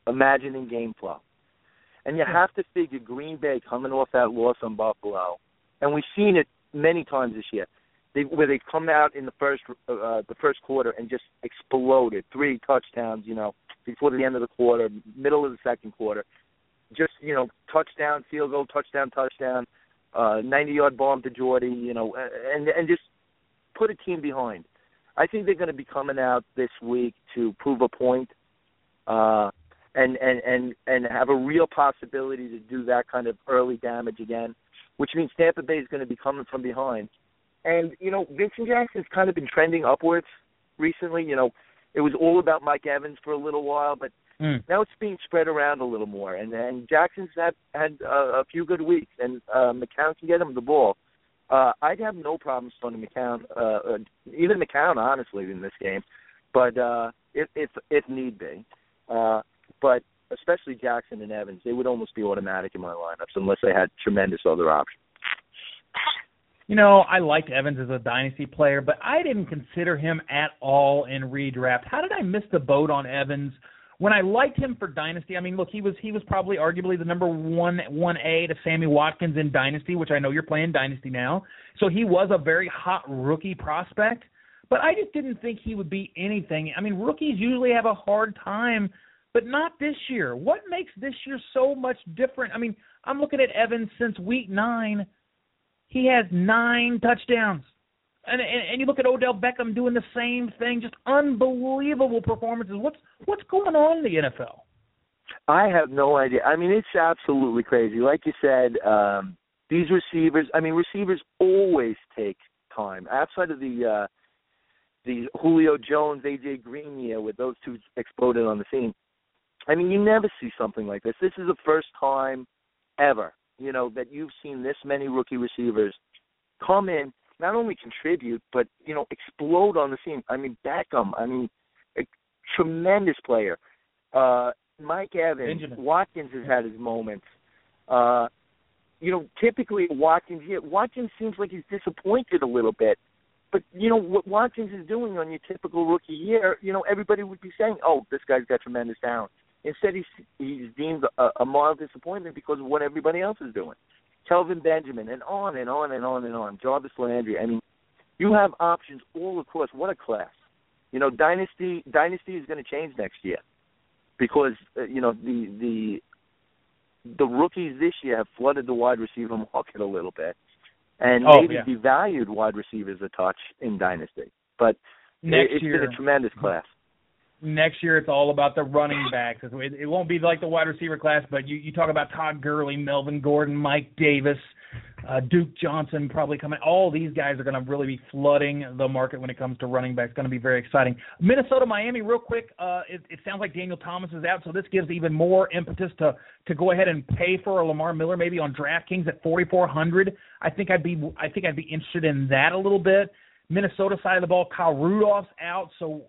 [0.07, 1.19] imagining game flow.
[2.05, 5.39] And you have to figure Green Bay coming off that loss on Buffalo,
[5.81, 7.65] and we've seen it many times this year.
[8.13, 12.23] They, where they come out in the first uh, the first quarter and just exploded,
[12.31, 13.55] three touchdowns, you know,
[13.85, 16.25] before the end of the quarter, middle of the second quarter,
[16.95, 19.65] just you know, touchdown, field goal, touchdown, touchdown,
[20.13, 22.15] uh, ninety yard bomb to Jordy, you know,
[22.53, 23.01] and and just
[23.75, 24.65] put a team behind.
[25.17, 28.29] I think they're going to be coming out this week to prove a point,
[29.07, 29.49] uh,
[29.95, 34.19] and and and and have a real possibility to do that kind of early damage
[34.19, 34.55] again,
[34.97, 37.09] which means Tampa Bay is going to be coming from behind.
[37.63, 40.27] And you know, Vincent Jackson's kind of been trending upwards
[40.77, 41.23] recently.
[41.23, 41.51] You know,
[41.95, 44.61] it was all about Mike Evans for a little while, but mm.
[44.67, 46.35] now it's being spread around a little more.
[46.35, 50.41] And and Jackson's had had a, a few good weeks, and uh, McCown can get
[50.41, 50.97] him the ball.
[51.49, 53.97] Uh, I'd have no problem starting McCown, uh, uh,
[54.35, 56.03] even McCown, honestly, in this game,
[56.53, 58.65] but uh, if if if need be.
[59.07, 59.41] Uh,
[59.81, 63.71] but especially Jackson and Evans, they would almost be automatic in my lineups unless they
[63.71, 64.99] had tremendous other options.
[66.67, 70.51] You know, I liked Evans as a dynasty player, but I didn't consider him at
[70.61, 71.85] all in redraft.
[71.85, 73.53] How did I miss the boat on Evans?
[73.97, 76.97] when I liked him for Dynasty, I mean, look, he was he was probably arguably
[76.97, 80.73] the number one one A to Sammy Watkins in Dynasty, which I know you're playing
[80.73, 81.43] Dynasty now.
[81.79, 84.23] So he was a very hot rookie prospect,
[84.69, 86.73] but I just didn't think he would be anything.
[86.75, 88.89] I mean, rookies usually have a hard time,
[89.33, 90.35] but not this year.
[90.35, 92.53] What makes this year so much different?
[92.53, 95.05] I mean, I'm looking at Evans since week nine.
[95.87, 97.63] He has nine touchdowns.
[98.27, 102.75] And, and and you look at Odell Beckham doing the same thing, just unbelievable performances.
[102.77, 104.61] What's what's going on in the NFL?
[105.47, 106.43] I have no idea.
[106.43, 107.97] I mean, it's absolutely crazy.
[107.97, 109.37] Like you said, um,
[109.69, 110.47] these receivers.
[110.53, 112.37] I mean, receivers always take
[112.75, 113.07] time.
[113.11, 114.07] Outside of the uh,
[115.05, 118.93] the Julio Jones, AJ Green year, with those two exploded on the scene.
[119.67, 121.15] I mean, you never see something like this.
[121.21, 122.45] This is the first time
[122.99, 125.95] ever, you know, that you've seen this many rookie receivers
[126.65, 130.23] come in not only contribute but you know explode on the scene.
[130.29, 131.11] I mean Beckham.
[131.17, 131.49] I mean
[131.97, 132.05] a
[132.55, 133.57] tremendous player.
[134.13, 134.51] Uh,
[134.81, 135.83] Mike Evans, Benjamin.
[135.83, 137.25] Watkins has had his moments.
[137.87, 138.27] Uh,
[138.99, 142.97] you know, typically Watkins, yeah, Watkins seems like he's disappointed a little bit.
[143.51, 147.23] But you know what Watkins is doing on your typical rookie year, you know everybody
[147.23, 149.31] would be saying, "Oh, this guy's got tremendous talent."
[149.65, 150.05] Instead, he's
[150.37, 153.75] he's deemed a, a mild disappointment because of what everybody else is doing.
[154.27, 156.59] Kelvin Benjamin, and on and on and on and on.
[156.61, 157.39] Jarvis Landry.
[157.39, 157.59] I mean,
[158.19, 159.69] you have options all across.
[159.73, 160.29] What a class!
[160.91, 163.37] You know, dynasty dynasty is going to change next year
[164.19, 165.99] because uh, you know the the
[167.17, 170.37] the rookies this year have flooded the wide receiver market a little bit,
[170.99, 171.63] and oh, maybe yeah.
[171.65, 174.31] devalued wide receivers a touch in dynasty.
[174.59, 174.75] But
[175.23, 176.65] Next it, it's year, been a tremendous class
[177.45, 179.39] next year it's all about the running backs.
[179.43, 182.41] It, it won't be like the wide receiver class, but you, you talk about Todd
[182.41, 184.37] Gurley, Melvin Gordon, Mike Davis,
[185.07, 186.59] uh, Duke Johnson probably coming.
[186.65, 189.67] All these guys are going to really be flooding the market when it comes to
[189.67, 190.09] running backs.
[190.09, 190.95] It's Going to be very exciting.
[191.19, 192.49] Minnesota, Miami, real quick.
[192.57, 195.91] Uh, it, it sounds like Daniel Thomas is out, so this gives even more impetus
[195.99, 196.15] to
[196.47, 200.15] to go ahead and pay for a Lamar Miller maybe on DraftKings at 4,400.
[200.41, 203.11] I think I'd be I think I'd be interested in that a little bit.
[203.49, 206.05] Minnesota side of the ball, Kyle Rudolph's out, so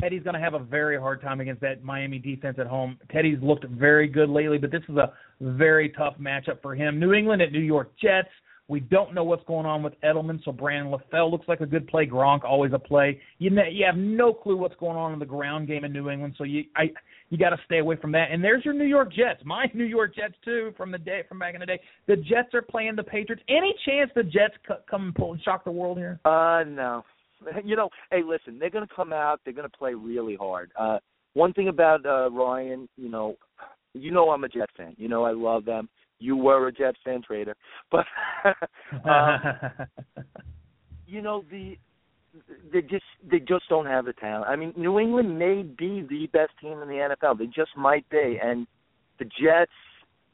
[0.00, 2.98] Teddy's going to have a very hard time against that Miami defense at home.
[3.10, 6.98] Teddy's looked very good lately, but this is a very tough matchup for him.
[6.98, 8.28] New England at New York Jets.
[8.68, 11.86] We don't know what's going on with Edelman, so Brandon LaFell looks like a good
[11.88, 12.06] play.
[12.06, 13.20] Gronk always a play.
[13.38, 16.36] You you have no clue what's going on in the ground game in New England,
[16.38, 16.90] so you I
[17.28, 18.30] you got to stay away from that.
[18.30, 21.38] And there's your New York Jets, my New York Jets too from the day from
[21.38, 21.80] back in the day.
[22.06, 23.42] The Jets are playing the Patriots.
[23.48, 26.20] Any chance the Jets c- come and pull and shock the world here?
[26.24, 27.04] Uh, no,
[27.64, 29.40] you know, hey, listen, they're going to come out.
[29.44, 30.70] They're going to play really hard.
[30.78, 30.98] Uh,
[31.34, 33.36] one thing about uh, Ryan, you know,
[33.94, 34.94] you know I'm a Jet fan.
[34.98, 35.88] You know I love them.
[36.18, 37.56] You were a Jet fan, trader,
[37.90, 38.06] but
[39.08, 39.38] um,
[41.06, 41.76] you know the
[42.72, 44.48] they just they just don't have the talent.
[44.48, 47.38] I mean, New England may be the best team in the NFL.
[47.38, 48.66] They just might be, and
[49.18, 49.72] the Jets,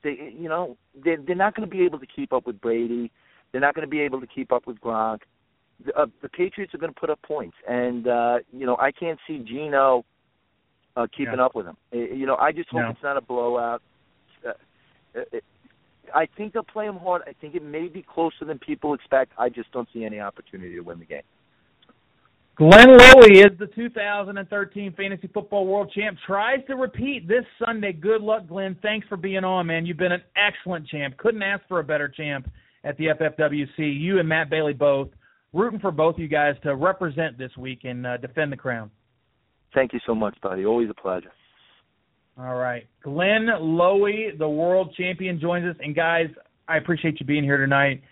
[0.05, 3.11] they you know they they're not going to be able to keep up with Brady.
[3.51, 5.21] They're not going to be able to keep up with Gronk
[5.85, 8.93] the, uh, the Patriots are going to put up points, and uh, you know I
[8.93, 10.05] can't see Geno
[10.97, 11.45] uh, keeping yeah.
[11.45, 11.76] up with them.
[11.93, 12.91] Uh, you know I just hope no.
[12.91, 13.83] it's not a blowout.
[14.47, 14.53] Uh,
[15.14, 15.45] it,
[16.14, 17.22] I think they'll play them hard.
[17.26, 19.33] I think it may be closer than people expect.
[19.39, 21.22] I just don't see any opportunity to win the game.
[22.57, 26.18] Glenn Lowy is the 2013 Fantasy Football World Champ.
[26.26, 27.93] Tries to repeat this Sunday.
[27.93, 28.76] Good luck, Glenn.
[28.83, 29.87] Thanks for being on, man.
[29.87, 31.16] You've been an excellent champ.
[31.18, 32.51] Couldn't ask for a better champ
[32.83, 33.68] at the FFWC.
[33.79, 35.09] You and Matt Bailey both
[35.53, 38.90] rooting for both you guys to represent this week and uh, defend the crown.
[39.74, 40.64] Thank you so much, buddy.
[40.64, 41.32] Always a pleasure.
[42.38, 42.86] All right.
[43.03, 45.76] Glenn Lowy, the world champion, joins us.
[45.80, 46.28] And guys,
[46.68, 48.03] I appreciate you being here tonight.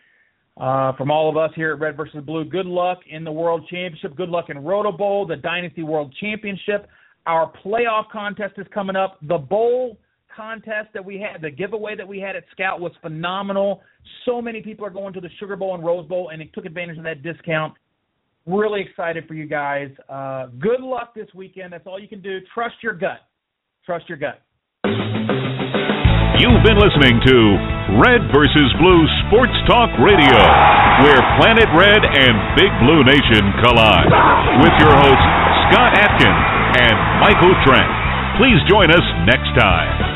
[0.58, 3.66] Uh, from all of us here at Red versus Blue, good luck in the World
[3.68, 4.16] Championship.
[4.16, 6.88] Good luck in Roto Bowl, the Dynasty World Championship.
[7.26, 9.18] Our playoff contest is coming up.
[9.22, 9.98] The bowl
[10.36, 13.80] contest that we had, the giveaway that we had at Scout was phenomenal.
[14.24, 16.66] So many people are going to the Sugar Bowl and Rose Bowl, and it took
[16.66, 17.74] advantage of that discount.
[18.46, 19.90] Really excited for you guys.
[20.08, 21.72] Uh, good luck this weekend.
[21.72, 22.38] That's all you can do.
[22.54, 23.26] Trust your gut.
[23.84, 24.42] Trust your gut.
[26.38, 27.36] You've been listening to
[28.06, 30.36] Red versus Blue Sports Talk Radio,
[31.02, 34.10] where Planet Red and Big Blue Nation collide.
[34.62, 35.28] With your hosts,
[35.72, 36.46] Scott Atkins
[36.86, 37.90] and Michael Trent.
[38.38, 40.15] Please join us next time.